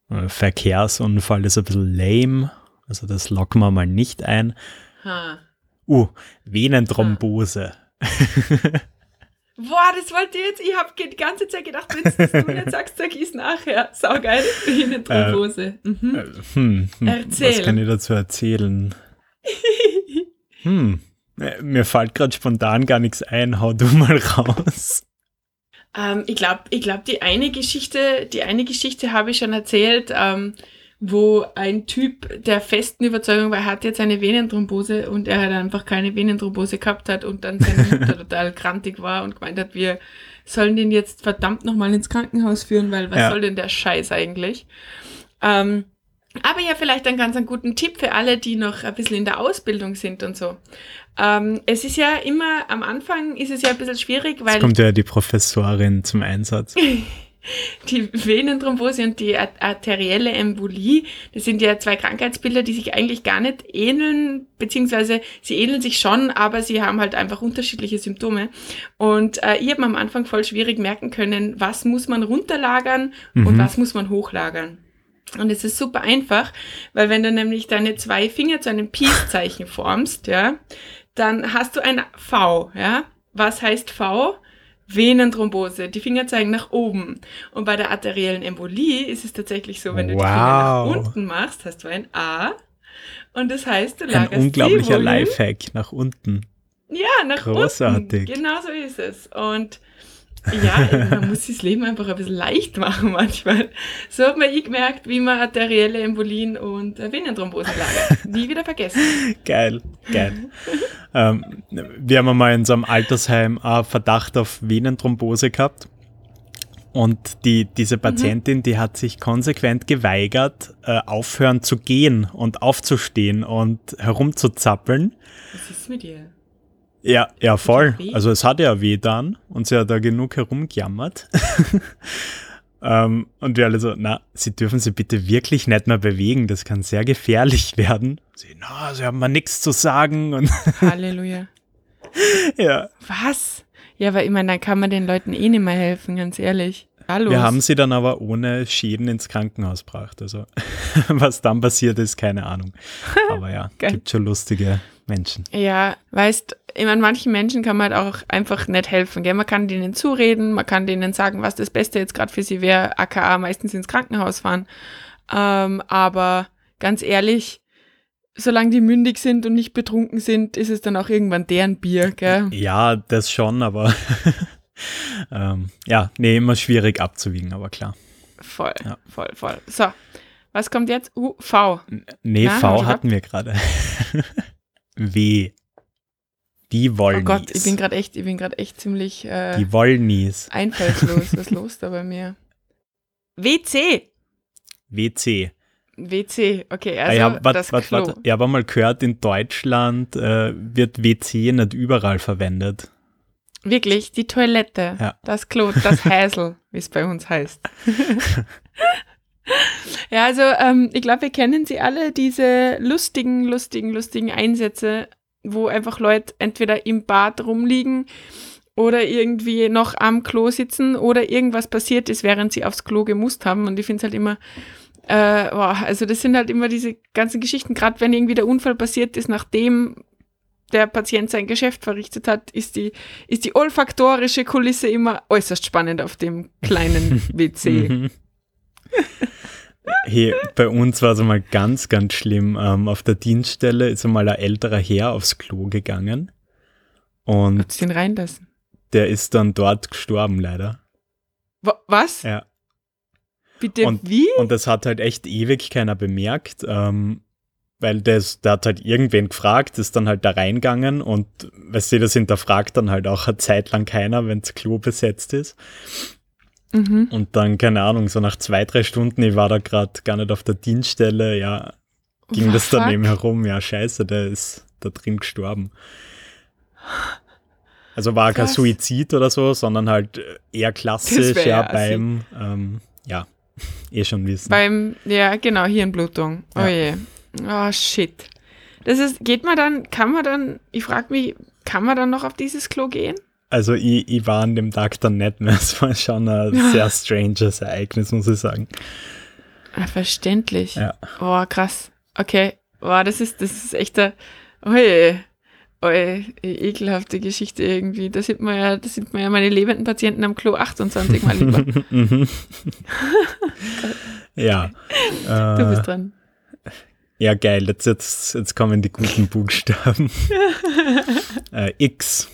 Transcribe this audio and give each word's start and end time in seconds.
Äh, 0.09 0.29
Verkehrsunfall 0.29 1.45
ist 1.45 1.57
ein 1.57 1.63
bisschen 1.63 1.93
lame. 1.93 2.51
Also 2.87 3.07
das 3.07 3.29
locken 3.29 3.59
wir 3.61 3.71
mal 3.71 3.87
nicht 3.87 4.23
ein. 4.23 4.55
Ha. 5.03 5.39
Uh, 5.87 6.07
Venenthrombose. 6.45 7.73
Boah, 9.55 9.93
das 9.95 10.11
wollte 10.11 10.37
ich 10.37 10.45
jetzt. 10.45 10.61
Ich 10.61 10.75
habe 10.75 10.89
die 10.97 11.15
ganze 11.15 11.47
Zeit 11.47 11.65
gedacht, 11.65 11.93
wenn 11.93 12.45
du 12.45 12.53
nicht 12.53 12.71
sagst, 12.71 12.97
sag 12.97 13.15
ich 13.15 13.21
es 13.21 13.33
nachher. 13.33 13.89
Saugeil. 13.93 14.43
Venenthrombose. 14.65 15.79
Äh, 15.83 15.89
mhm. 15.89 16.15
Äh, 16.15 16.23
hm, 16.53 16.89
hm, 16.99 17.07
Erzähl. 17.07 17.59
Was 17.59 17.61
kann 17.61 17.77
ich 17.77 17.87
dazu 17.87 18.13
erzählen? 18.13 18.95
hm. 20.63 20.99
Äh, 21.39 21.61
mir 21.61 21.85
fällt 21.85 22.15
gerade 22.15 22.35
spontan 22.35 22.85
gar 22.85 22.99
nichts 22.99 23.21
ein. 23.21 23.59
Hau 23.59 23.73
du 23.73 23.85
mal 23.85 24.17
raus. 24.17 25.03
Ähm, 25.95 26.23
ich 26.27 26.35
glaube, 26.35 26.61
ich 26.69 26.81
glaub, 26.81 27.05
die 27.05 27.21
eine 27.21 27.51
Geschichte, 27.51 28.27
die 28.31 28.43
eine 28.43 28.65
Geschichte 28.65 29.11
habe 29.11 29.31
ich 29.31 29.37
schon 29.37 29.53
erzählt. 29.53 30.13
Ähm, 30.15 30.55
wo 31.05 31.45
ein 31.55 31.85
Typ 31.85 32.43
der 32.45 32.61
festen 32.61 33.03
Überzeugung 33.03 33.51
war, 33.51 33.57
er 33.57 33.65
hat 33.65 33.83
jetzt 33.83 33.99
eine 33.99 34.21
Venenthrombose 34.21 35.11
und 35.11 35.27
er 35.27 35.41
hat 35.41 35.51
einfach 35.51 35.83
keine 35.83 36.15
Venenthrombose 36.15 36.77
gehabt 36.77 37.09
hat 37.09 37.25
und 37.25 37.43
dann 37.43 37.59
seine 37.59 37.83
Mutter 37.99 38.17
total 38.19 38.53
krantig 38.53 39.01
war 39.01 39.25
und 39.25 39.35
gemeint 39.35 39.59
hat, 39.59 39.75
wir 39.75 39.99
sollen 40.45 40.77
den 40.77 40.91
jetzt 40.91 41.21
verdammt 41.21 41.65
nochmal 41.65 41.93
ins 41.93 42.07
Krankenhaus 42.07 42.63
führen, 42.63 42.89
weil 42.89 43.11
was 43.11 43.19
ja. 43.19 43.31
soll 43.31 43.41
denn 43.41 43.57
der 43.57 43.67
Scheiß 43.67 44.13
eigentlich? 44.13 44.65
Ähm, 45.41 45.83
aber 46.41 46.61
ja, 46.61 46.73
vielleicht 46.75 47.07
einen 47.07 47.17
ganz 47.17 47.35
einen 47.35 47.45
guten 47.45 47.75
Tipp 47.75 47.99
für 47.99 48.13
alle, 48.13 48.37
die 48.37 48.55
noch 48.55 48.83
ein 48.83 48.95
bisschen 48.95 49.17
in 49.17 49.25
der 49.25 49.39
Ausbildung 49.39 49.95
sind 49.95 50.23
und 50.23 50.35
so. 50.35 50.57
Ähm, 51.17 51.61
es 51.67 51.83
ist 51.83 51.95
ja 51.95 52.15
immer, 52.15 52.69
am 52.69 52.81
Anfang 52.81 53.37
ist 53.37 53.51
es 53.51 53.61
ja 53.61 53.69
ein 53.69 53.77
bisschen 53.77 53.97
schwierig, 53.97 54.37
weil. 54.39 54.53
Jetzt 54.53 54.61
kommt 54.61 54.79
ja 54.79 54.91
die 54.91 55.03
Professorin 55.03 56.03
zum 56.03 56.23
Einsatz. 56.23 56.73
die 57.89 58.09
Venenthrombose 58.13 59.03
und 59.03 59.19
die 59.19 59.37
arterielle 59.37 60.31
Embolie, 60.31 61.03
das 61.33 61.43
sind 61.43 61.61
ja 61.61 61.77
zwei 61.77 61.97
Krankheitsbilder, 61.97 62.63
die 62.63 62.73
sich 62.73 62.93
eigentlich 62.93 63.23
gar 63.23 63.41
nicht 63.41 63.65
ähneln, 63.73 64.47
beziehungsweise 64.57 65.21
sie 65.41 65.57
ähneln 65.57 65.81
sich 65.81 65.99
schon, 65.99 66.31
aber 66.31 66.61
sie 66.61 66.81
haben 66.81 67.01
halt 67.01 67.15
einfach 67.15 67.41
unterschiedliche 67.41 67.99
Symptome. 67.99 68.49
Und 68.97 69.43
äh, 69.43 69.57
ich 69.57 69.69
habe 69.69 69.81
mir 69.81 69.87
am 69.87 69.95
Anfang 69.95 70.25
voll 70.25 70.43
schwierig 70.43 70.79
merken 70.79 71.11
können, 71.11 71.59
was 71.59 71.85
muss 71.85 72.07
man 72.07 72.23
runterlagern 72.23 73.13
mhm. 73.33 73.47
und 73.47 73.57
was 73.57 73.77
muss 73.77 73.93
man 73.93 74.09
hochlagern. 74.09 74.77
Und 75.39 75.51
es 75.51 75.63
ist 75.63 75.77
super 75.77 76.01
einfach, 76.01 76.51
weil 76.93 77.09
wenn 77.09 77.23
du 77.23 77.31
nämlich 77.31 77.67
deine 77.67 77.95
zwei 77.95 78.29
Finger 78.29 78.61
zu 78.61 78.69
einem 78.69 78.89
Peace-Zeichen 78.89 79.67
formst, 79.67 80.27
ja, 80.27 80.55
dann 81.15 81.53
hast 81.53 81.75
du 81.75 81.83
ein 81.83 82.01
V, 82.15 82.71
ja. 82.73 83.03
Was 83.33 83.61
heißt 83.61 83.89
V? 83.89 84.35
Venenthrombose, 84.87 85.89
die 85.89 85.99
Finger 85.99 86.27
zeigen 86.27 86.51
nach 86.51 86.71
oben. 86.71 87.21
Und 87.51 87.65
bei 87.65 87.75
der 87.75 87.89
arteriellen 87.89 88.43
Embolie 88.43 89.05
ist 89.07 89.25
es 89.25 89.33
tatsächlich 89.33 89.81
so, 89.81 89.95
wenn 89.95 90.07
du 90.07 90.15
wow. 90.15 90.21
die 90.21 90.27
Finger 90.27 90.45
nach 90.45 90.85
unten 90.85 91.25
machst, 91.25 91.65
hast 91.65 91.83
du 91.83 91.87
ein 91.87 92.07
A. 92.13 92.51
Und 93.33 93.49
das 93.49 93.65
heißt, 93.65 94.01
du 94.01 94.05
lagerst 94.05 94.33
Ein 94.33 94.41
unglaublicher 94.41 94.99
Lifehack 94.99 95.73
nach 95.73 95.91
unten. 95.91 96.41
Ja, 96.89 97.25
nach 97.25 97.43
Großartig. 97.43 98.21
unten. 98.21 98.25
Genau 98.25 98.61
so 98.61 98.69
ist 98.69 98.99
es. 98.99 99.27
Und 99.33 99.79
ja, 100.51 101.05
man 101.09 101.29
muss 101.29 101.47
das 101.47 101.61
Leben 101.61 101.83
einfach 101.83 102.07
ein 102.07 102.15
bisschen 102.15 102.35
leicht 102.35 102.77
machen 102.77 103.11
manchmal. 103.11 103.69
So 104.09 104.25
hat 104.25 104.37
man 104.37 104.49
ich 104.49 104.65
gemerkt, 104.65 105.07
wie 105.07 105.19
man 105.19 105.39
arterielle 105.39 106.01
Embolien 106.01 106.57
und 106.57 106.99
Venenthrombosen 106.99 107.73
lagert. 107.77 108.25
Nie 108.25 108.49
wieder 108.49 108.63
vergessen. 108.63 109.01
Geil, 109.45 109.81
geil. 110.11 110.49
ähm, 111.13 111.63
wir 111.69 112.17
haben 112.17 112.37
mal 112.37 112.53
in 112.53 112.65
so 112.65 112.73
einem 112.73 112.83
Altersheim 112.83 113.57
einen 113.59 113.85
Verdacht 113.85 114.37
auf 114.37 114.59
Venenthrombose 114.61 115.49
gehabt. 115.49 115.87
Und 116.91 117.43
die, 117.43 117.65
diese 117.65 117.97
Patientin, 117.97 118.59
mhm. 118.59 118.63
die 118.63 118.77
hat 118.77 118.97
sich 118.97 119.19
konsequent 119.19 119.87
geweigert, 119.87 120.75
äh, 120.83 120.99
aufhören 121.05 121.63
zu 121.63 121.77
gehen 121.77 122.25
und 122.31 122.61
aufzustehen 122.61 123.43
und 123.43 123.79
herumzuzappeln. 123.97 125.15
Was 125.53 125.71
ist 125.71 125.89
mit 125.89 126.03
ihr? 126.03 126.32
Ja, 127.03 127.27
ja, 127.41 127.57
voll. 127.57 127.97
Also 128.13 128.31
es 128.31 128.43
hat 128.43 128.59
ja 128.59 128.79
weh 128.79 128.97
dann 128.97 129.37
und 129.49 129.67
sie 129.67 129.77
hat 129.77 129.89
da 129.89 129.99
genug 129.99 130.37
herumgejammert. 130.37 131.27
ähm, 132.81 133.27
und 133.41 133.57
wir 133.57 133.65
alle 133.65 133.79
so, 133.79 133.93
na, 133.97 134.21
sie 134.33 134.55
dürfen 134.55 134.79
sie 134.79 134.91
bitte 134.91 135.27
wirklich 135.27 135.67
nicht 135.67 135.85
mehr 135.85 135.97
bewegen, 135.97 136.47
das 136.47 136.63
kann 136.63 136.81
sehr 136.81 137.03
gefährlich 137.03 137.77
werden. 137.77 138.21
Sie, 138.35 138.55
na, 138.57 138.93
sie 138.93 139.03
haben 139.03 139.19
mal 139.19 139.27
nichts 139.27 139.61
zu 139.61 139.71
sagen. 139.71 140.33
Und 140.33 140.49
Halleluja. 140.81 141.47
ja. 142.57 142.89
Was? 143.05 143.65
Ja, 143.97 144.09
aber 144.09 144.23
ich 144.23 144.31
meine, 144.31 144.53
dann 144.53 144.61
kann 144.61 144.79
man 144.79 144.89
den 144.89 145.05
Leuten 145.05 145.33
eh 145.33 145.49
nicht 145.49 145.61
mehr 145.61 145.75
helfen, 145.75 146.15
ganz 146.15 146.39
ehrlich. 146.39 146.87
Hallo. 147.07 147.31
Wir 147.31 147.41
haben 147.41 147.59
sie 147.59 147.75
dann 147.75 147.91
aber 147.91 148.21
ohne 148.21 148.65
Schäden 148.65 149.09
ins 149.09 149.27
Krankenhaus 149.27 149.85
gebracht. 149.85 150.21
Also 150.21 150.45
was 151.09 151.41
dann 151.41 151.59
passiert 151.59 151.99
ist, 151.99 152.15
keine 152.15 152.45
Ahnung. 152.45 152.71
Aber 153.29 153.51
ja, 153.51 153.69
gibt 153.77 154.09
schon 154.09 154.23
lustige 154.23 154.79
Menschen. 155.05 155.43
Ja, 155.51 155.97
weißt, 156.11 156.55
ich 156.62 156.62
meine, 156.77 157.01
manchen 157.01 157.31
Menschen 157.31 157.63
kann 157.63 157.77
man 157.77 157.93
halt 157.93 158.07
auch 158.07 158.23
einfach 158.27 158.67
nicht 158.67 158.89
helfen. 158.89 159.23
Gell? 159.23 159.33
Man 159.33 159.45
kann 159.45 159.67
denen 159.67 159.93
zureden, 159.93 160.53
man 160.53 160.65
kann 160.65 160.87
denen 160.87 161.13
sagen, 161.13 161.41
was 161.41 161.55
das 161.55 161.69
Beste 161.69 161.99
jetzt 161.99 162.13
gerade 162.13 162.31
für 162.31 162.43
sie 162.43 162.61
wäre, 162.61 162.97
aka 162.97 163.37
meistens 163.37 163.73
ins 163.73 163.87
Krankenhaus 163.87 164.39
fahren. 164.39 164.67
Ähm, 165.31 165.81
aber 165.87 166.47
ganz 166.79 167.01
ehrlich, 167.01 167.61
solange 168.35 168.71
die 168.71 168.81
mündig 168.81 169.19
sind 169.19 169.45
und 169.45 169.53
nicht 169.53 169.73
betrunken 169.73 170.19
sind, 170.19 170.57
ist 170.57 170.69
es 170.69 170.81
dann 170.81 170.97
auch 170.97 171.09
irgendwann 171.09 171.47
deren 171.47 171.79
Bier, 171.79 172.11
gell? 172.11 172.47
Ja, 172.51 172.95
das 172.95 173.31
schon, 173.31 173.61
aber 173.61 173.93
ähm, 175.31 175.69
ja, 175.85 176.11
nee, 176.17 176.37
immer 176.37 176.55
schwierig 176.55 176.99
abzuwiegen, 176.99 177.53
aber 177.53 177.69
klar. 177.69 177.95
Voll, 178.39 178.73
ja. 178.83 178.97
voll, 179.07 179.29
voll. 179.35 179.57
So, 179.67 179.93
was 180.51 180.69
kommt 180.69 180.89
jetzt? 180.89 181.11
U, 181.15 181.35
V. 181.39 181.81
Nee, 182.23 182.45
Na, 182.45 182.59
V 182.59 182.85
hatten 182.85 183.09
wir 183.09 183.21
gerade. 183.21 183.53
w. 184.95 185.51
Die 186.73 186.97
Wollnies. 186.97 187.21
Oh 187.21 187.25
Gott, 187.25 187.51
ich 187.51 187.63
bin 187.63 187.77
gerade 187.77 187.95
echt, 187.95 188.17
ich 188.17 188.23
bin 188.23 188.35
gerade 188.35 188.57
echt 188.57 188.81
ziemlich 188.81 189.25
äh, 189.25 189.57
Die 189.57 189.71
Wollnies. 189.71 190.49
Einfallslos. 190.49 191.31
Was 191.31 191.33
ist 191.33 191.51
los 191.51 191.77
da 191.77 191.89
bei 191.89 192.03
mir? 192.03 192.35
WC. 193.37 194.09
WC. 194.89 195.51
WC, 195.95 196.65
okay, 196.71 196.99
also 196.99 197.11
ah, 197.11 197.13
ja, 197.13 197.43
wat, 197.43 197.55
das 197.55 197.71
wat, 197.71 197.83
Klo. 197.83 198.07
Wat, 198.07 198.17
ich 198.23 198.31
habe 198.31 198.47
mal 198.47 198.63
gehört, 198.63 199.03
in 199.03 199.21
Deutschland 199.21 200.15
äh, 200.15 200.53
wird 200.55 201.03
WC 201.03 201.51
nicht 201.51 201.75
überall 201.75 202.17
verwendet. 202.17 202.89
Wirklich, 203.63 204.11
die 204.11 204.25
Toilette, 204.25 204.97
ja. 204.99 205.19
das 205.23 205.49
Klo, 205.49 205.71
das 205.71 206.03
Häsel, 206.03 206.55
wie 206.71 206.79
es 206.79 206.89
bei 206.89 207.05
uns 207.05 207.29
heißt. 207.29 207.61
ja, 210.09 210.25
also 210.25 210.41
ähm, 210.41 210.89
ich 210.93 211.03
glaube, 211.03 211.21
wir 211.21 211.29
kennen 211.29 211.67
sie 211.67 211.79
alle, 211.79 212.11
diese 212.11 212.77
lustigen, 212.79 213.43
lustigen, 213.43 213.91
lustigen 213.91 214.31
Einsätze, 214.31 215.07
wo 215.43 215.67
einfach 215.67 215.99
Leute 215.99 216.33
entweder 216.39 216.85
im 216.85 217.05
Bad 217.05 217.45
rumliegen 217.45 218.05
oder 218.75 219.03
irgendwie 219.03 219.69
noch 219.69 219.93
am 219.97 220.23
Klo 220.23 220.49
sitzen 220.49 220.95
oder 220.95 221.29
irgendwas 221.29 221.67
passiert 221.67 222.09
ist, 222.09 222.23
während 222.23 222.53
sie 222.53 222.65
aufs 222.65 222.83
Klo 222.83 223.03
gemusst 223.03 223.45
haben. 223.45 223.67
Und 223.67 223.77
ich 223.77 223.85
finde 223.85 223.97
es 223.97 224.03
halt 224.03 224.13
immer 224.13 224.37
äh, 225.07 225.49
boah, 225.49 225.77
also 225.83 226.05
das 226.05 226.21
sind 226.21 226.35
halt 226.35 226.49
immer 226.49 226.69
diese 226.69 226.95
ganzen 227.13 227.41
Geschichten, 227.41 227.73
gerade 227.73 227.99
wenn 227.99 228.13
irgendwie 228.13 228.35
der 228.35 228.47
Unfall 228.47 228.75
passiert 228.75 229.17
ist, 229.17 229.27
nachdem 229.27 229.95
der 230.71 230.87
Patient 230.87 231.29
sein 231.29 231.45
Geschäft 231.45 231.83
verrichtet 231.83 232.27
hat, 232.27 232.49
ist 232.51 232.75
die, 232.75 232.93
ist 233.27 233.45
die 233.45 233.55
olfaktorische 233.55 234.43
Kulisse 234.45 234.87
immer 234.87 235.23
äußerst 235.29 235.65
spannend 235.65 236.01
auf 236.01 236.15
dem 236.15 236.49
kleinen 236.61 237.21
WC. 237.33 238.09
Hey, 240.05 240.33
bei 240.55 240.67
uns 240.67 241.01
war 241.01 241.13
es 241.13 241.19
einmal 241.19 241.41
ganz, 241.41 241.89
ganz 241.89 242.13
schlimm. 242.13 242.57
Ähm, 242.59 242.87
auf 242.87 243.03
der 243.03 243.15
Dienststelle 243.15 243.89
ist 243.89 244.05
einmal 244.05 244.27
ein 244.29 244.39
älterer 244.39 244.77
Herr 244.77 245.11
aufs 245.11 245.37
Klo 245.37 245.67
gegangen. 245.67 246.31
Und 247.25 247.59
Hat 247.59 247.81
ihn 247.81 247.91
reinlassen? 247.91 248.47
Der 248.93 249.07
ist 249.07 249.33
dann 249.33 249.53
dort 249.53 249.89
gestorben, 249.89 250.39
leider. 250.39 250.79
Was? 251.87 252.23
Ja. 252.23 252.45
Bitte 253.59 253.85
und, 253.85 254.09
wie? 254.09 254.27
Und 254.37 254.51
das 254.51 254.67
hat 254.67 254.85
halt 254.85 254.99
echt 254.99 255.25
ewig 255.25 255.69
keiner 255.69 255.95
bemerkt, 255.95 256.65
ähm, 256.67 257.21
weil 257.79 258.01
das, 258.01 258.41
der 258.41 258.53
hat 258.53 258.65
halt 258.65 258.85
irgendwen 258.85 259.29
gefragt, 259.29 259.77
ist 259.77 259.95
dann 259.95 260.07
halt 260.07 260.25
da 260.25 260.31
reingegangen 260.31 261.01
und 261.01 261.27
weißt 261.69 261.93
du, 261.93 261.99
das 261.99 262.13
hinterfragt 262.13 262.75
dann 262.75 262.89
halt 262.89 263.07
auch 263.07 263.27
eine 263.27 263.37
Zeit 263.37 263.71
lang 263.71 263.85
keiner, 263.85 264.27
wenn 264.27 264.41
das 264.41 264.53
Klo 264.53 264.79
besetzt 264.79 265.33
ist. 265.33 265.55
Mhm. 266.73 267.07
Und 267.11 267.35
dann, 267.35 267.57
keine 267.57 267.83
Ahnung, 267.83 268.09
so 268.09 268.19
nach 268.19 268.35
zwei, 268.35 268.65
drei 268.65 268.83
Stunden, 268.83 269.21
ich 269.21 269.35
war 269.35 269.47
da 269.47 269.59
gerade 269.59 269.93
gar 270.03 270.17
nicht 270.17 270.31
auf 270.31 270.43
der 270.43 270.55
Dienststelle, 270.55 271.37
ja, 271.37 271.73
ging 272.31 272.49
oh, 272.49 272.51
das 272.51 272.69
dann 272.69 272.91
eben 272.91 273.05
herum, 273.05 273.45
ja, 273.45 273.61
scheiße, 273.61 274.05
der 274.05 274.27
ist 274.27 274.65
da 274.79 274.89
drin 274.89 275.17
gestorben. 275.17 275.71
Also 277.95 278.15
war 278.15 278.33
kein 278.33 278.47
Suizid 278.47 279.13
oder 279.13 279.29
so, 279.29 279.53
sondern 279.53 279.89
halt 279.89 280.19
eher 280.51 280.73
klassisch, 280.73 281.35
ja, 281.37 281.61
ja 281.61 281.61
beim, 281.61 282.21
ähm, 282.37 282.81
ja, 283.05 283.27
eh 283.91 284.03
schon 284.03 284.25
wissen. 284.25 284.49
Beim, 284.49 284.95
ja, 285.05 285.35
genau, 285.35 285.65
Hirnblutung. 285.65 286.43
Oh 286.55 286.61
ja. 286.61 286.67
je. 286.69 286.93
Oh, 287.47 287.71
shit. 287.71 288.29
Das 288.83 288.99
ist, 288.99 289.19
geht 289.21 289.43
man 289.43 289.55
dann, 289.55 289.89
kann 289.91 290.11
man 290.11 290.23
dann, 290.23 290.59
ich 290.71 290.83
frage 290.83 291.07
mich, 291.09 291.35
kann 291.65 291.83
man 291.83 291.95
dann 291.95 292.09
noch 292.09 292.23
auf 292.23 292.33
dieses 292.33 292.67
Klo 292.67 292.87
gehen? 292.87 293.15
Also 293.53 293.75
ich, 293.75 294.07
ich 294.07 294.25
war 294.25 294.41
an 294.41 294.55
dem 294.55 294.71
Tag 294.71 294.99
dann 295.01 295.17
nicht 295.17 295.39
mehr. 295.39 295.53
Es 295.61 295.79
war 295.79 295.93
schon 295.93 296.27
ein 296.27 296.55
sehr 296.71 296.89
stranges 296.89 297.61
Ereignis, 297.61 298.11
muss 298.11 298.27
ich 298.27 298.39
sagen. 298.39 298.67
Ah, 299.75 299.85
verständlich. 299.85 300.73
Ja. 300.73 300.95
Oh, 301.19 301.45
krass. 301.47 301.91
Okay. 302.17 302.53
Boah, 302.79 303.03
das 303.03 303.21
ist, 303.21 303.41
das 303.43 303.51
ist 303.51 303.75
echt 303.75 303.99
ein, 303.99 304.13
oh 304.65 304.73
je 304.73 305.17
oh, 305.83 305.89
ekelhafte 306.41 307.19
Geschichte 307.19 307.61
irgendwie. 307.61 308.09
Da 308.09 308.23
sind 308.23 308.41
wir 308.41 308.55
ja, 308.55 308.77
da 308.77 308.89
sind 308.89 309.13
wir 309.13 309.21
ja 309.21 309.29
meine 309.29 309.49
lebenden 309.49 309.83
Patienten 309.83 310.23
am 310.23 310.33
Klo 310.33 310.55
28 310.55 311.21
mal 311.21 311.37
lieber. 311.37 311.63
ja. 314.35 314.71
du 315.27 315.69
bist 315.69 315.85
dran. 315.85 316.13
Ja, 317.19 317.35
geil. 317.35 317.67
Jetzt, 317.67 317.85
jetzt, 317.85 318.33
jetzt 318.33 318.55
kommen 318.55 318.81
die 318.81 318.91
guten 318.91 319.27
Buchstaben. 319.27 320.09
äh, 321.51 321.71
X. 321.77 322.29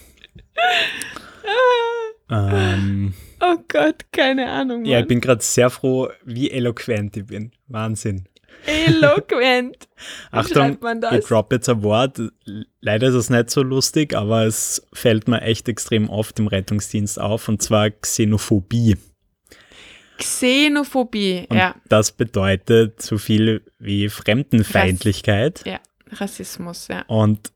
ähm, 2.29 3.13
oh 3.41 3.57
Gott, 3.67 4.05
keine 4.11 4.49
Ahnung. 4.49 4.81
Mann. 4.81 4.91
Ja, 4.91 4.99
ich 4.99 5.07
bin 5.07 5.21
gerade 5.21 5.43
sehr 5.43 5.69
froh, 5.69 6.09
wie 6.23 6.51
eloquent 6.51 7.17
ich 7.17 7.25
bin. 7.25 7.51
Wahnsinn. 7.67 8.27
Eloquent. 8.65 9.87
Achtung, 10.31 10.77
ich 11.11 11.25
drop 11.25 11.51
jetzt 11.51 11.69
ein 11.69 11.83
Wort. 11.83 12.21
Leider 12.81 13.07
ist 13.07 13.15
es 13.15 13.29
nicht 13.29 13.49
so 13.49 13.63
lustig, 13.63 14.13
aber 14.15 14.45
es 14.45 14.85
fällt 14.93 15.27
mir 15.27 15.41
echt 15.41 15.69
extrem 15.69 16.09
oft 16.09 16.39
im 16.39 16.47
Rettungsdienst 16.47 17.19
auf, 17.19 17.47
und 17.47 17.61
zwar 17.61 17.89
Xenophobie. 17.89 18.97
Xenophobie, 20.17 21.45
und 21.49 21.57
ja. 21.57 21.75
Das 21.87 22.11
bedeutet 22.11 23.01
so 23.01 23.17
viel 23.17 23.63
wie 23.79 24.09
Fremdenfeindlichkeit. 24.09 25.59
Rass 25.59 25.65
ja, 25.65 25.79
Rassismus, 26.11 26.89
ja. 26.89 27.03
Und 27.07 27.53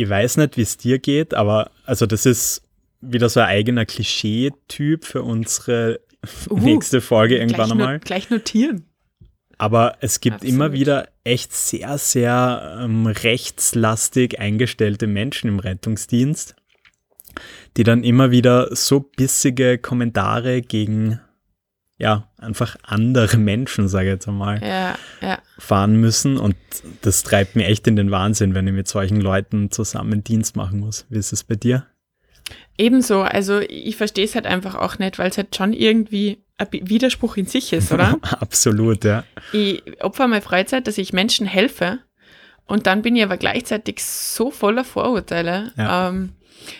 ich 0.00 0.08
weiß 0.08 0.38
nicht, 0.38 0.56
wie 0.56 0.62
es 0.62 0.76
dir 0.76 0.98
geht, 0.98 1.34
aber 1.34 1.70
also 1.84 2.06
das 2.06 2.26
ist 2.26 2.62
wieder 3.00 3.28
so 3.28 3.40
ein 3.40 3.46
eigener 3.46 3.84
Klischee-Typ 3.84 5.04
für 5.04 5.22
unsere 5.22 6.00
uh, 6.50 6.58
nächste 6.58 7.00
Folge 7.00 7.38
irgendwann 7.38 7.72
einmal. 7.72 7.98
gleich 8.00 8.30
notieren. 8.30 8.86
Aber 9.58 9.98
es 10.00 10.20
gibt 10.20 10.36
Absolut. 10.36 10.54
immer 10.54 10.72
wieder 10.72 11.08
echt 11.22 11.52
sehr, 11.52 11.98
sehr 11.98 12.80
ähm, 12.82 13.06
rechtslastig 13.06 14.40
eingestellte 14.40 15.06
Menschen 15.06 15.48
im 15.48 15.58
Rettungsdienst, 15.58 16.56
die 17.76 17.84
dann 17.84 18.02
immer 18.02 18.30
wieder 18.30 18.74
so 18.74 19.00
bissige 19.00 19.76
Kommentare 19.76 20.62
gegen 20.62 21.20
ja, 22.00 22.26
einfach 22.38 22.76
andere 22.82 23.36
Menschen, 23.36 23.86
sage 23.86 24.06
ich 24.06 24.12
jetzt 24.14 24.26
einmal, 24.26 24.60
ja, 24.62 24.96
ja. 25.20 25.38
fahren 25.58 25.96
müssen. 25.96 26.38
Und 26.38 26.56
das 27.02 27.22
treibt 27.22 27.56
mir 27.56 27.66
echt 27.66 27.86
in 27.86 27.94
den 27.94 28.10
Wahnsinn, 28.10 28.54
wenn 28.54 28.66
ich 28.66 28.72
mit 28.72 28.88
solchen 28.88 29.20
Leuten 29.20 29.70
zusammen 29.70 30.24
Dienst 30.24 30.56
machen 30.56 30.80
muss. 30.80 31.04
Wie 31.10 31.18
ist 31.18 31.32
es 31.32 31.44
bei 31.44 31.56
dir? 31.56 31.86
Ebenso, 32.78 33.20
also 33.20 33.60
ich 33.60 33.96
verstehe 33.96 34.24
es 34.24 34.34
halt 34.34 34.46
einfach 34.46 34.74
auch 34.74 34.98
nicht, 34.98 35.18
weil 35.18 35.28
es 35.28 35.36
halt 35.36 35.54
schon 35.54 35.74
irgendwie 35.74 36.42
ein 36.56 36.68
Widerspruch 36.72 37.36
in 37.36 37.44
sich 37.44 37.72
ist, 37.74 37.92
oder? 37.92 38.16
Absolut, 38.22 39.04
ja. 39.04 39.24
Ich 39.52 39.82
opfer 40.02 40.26
meine 40.26 40.40
Freizeit, 40.40 40.86
dass 40.86 40.96
ich 40.96 41.12
Menschen 41.12 41.46
helfe 41.46 41.98
und 42.64 42.86
dann 42.86 43.02
bin 43.02 43.14
ich 43.14 43.22
aber 43.22 43.36
gleichzeitig 43.36 44.02
so 44.02 44.50
voller 44.50 44.84
Vorurteile. 44.84 45.72
Ja. 45.76 46.08
Ähm, 46.08 46.30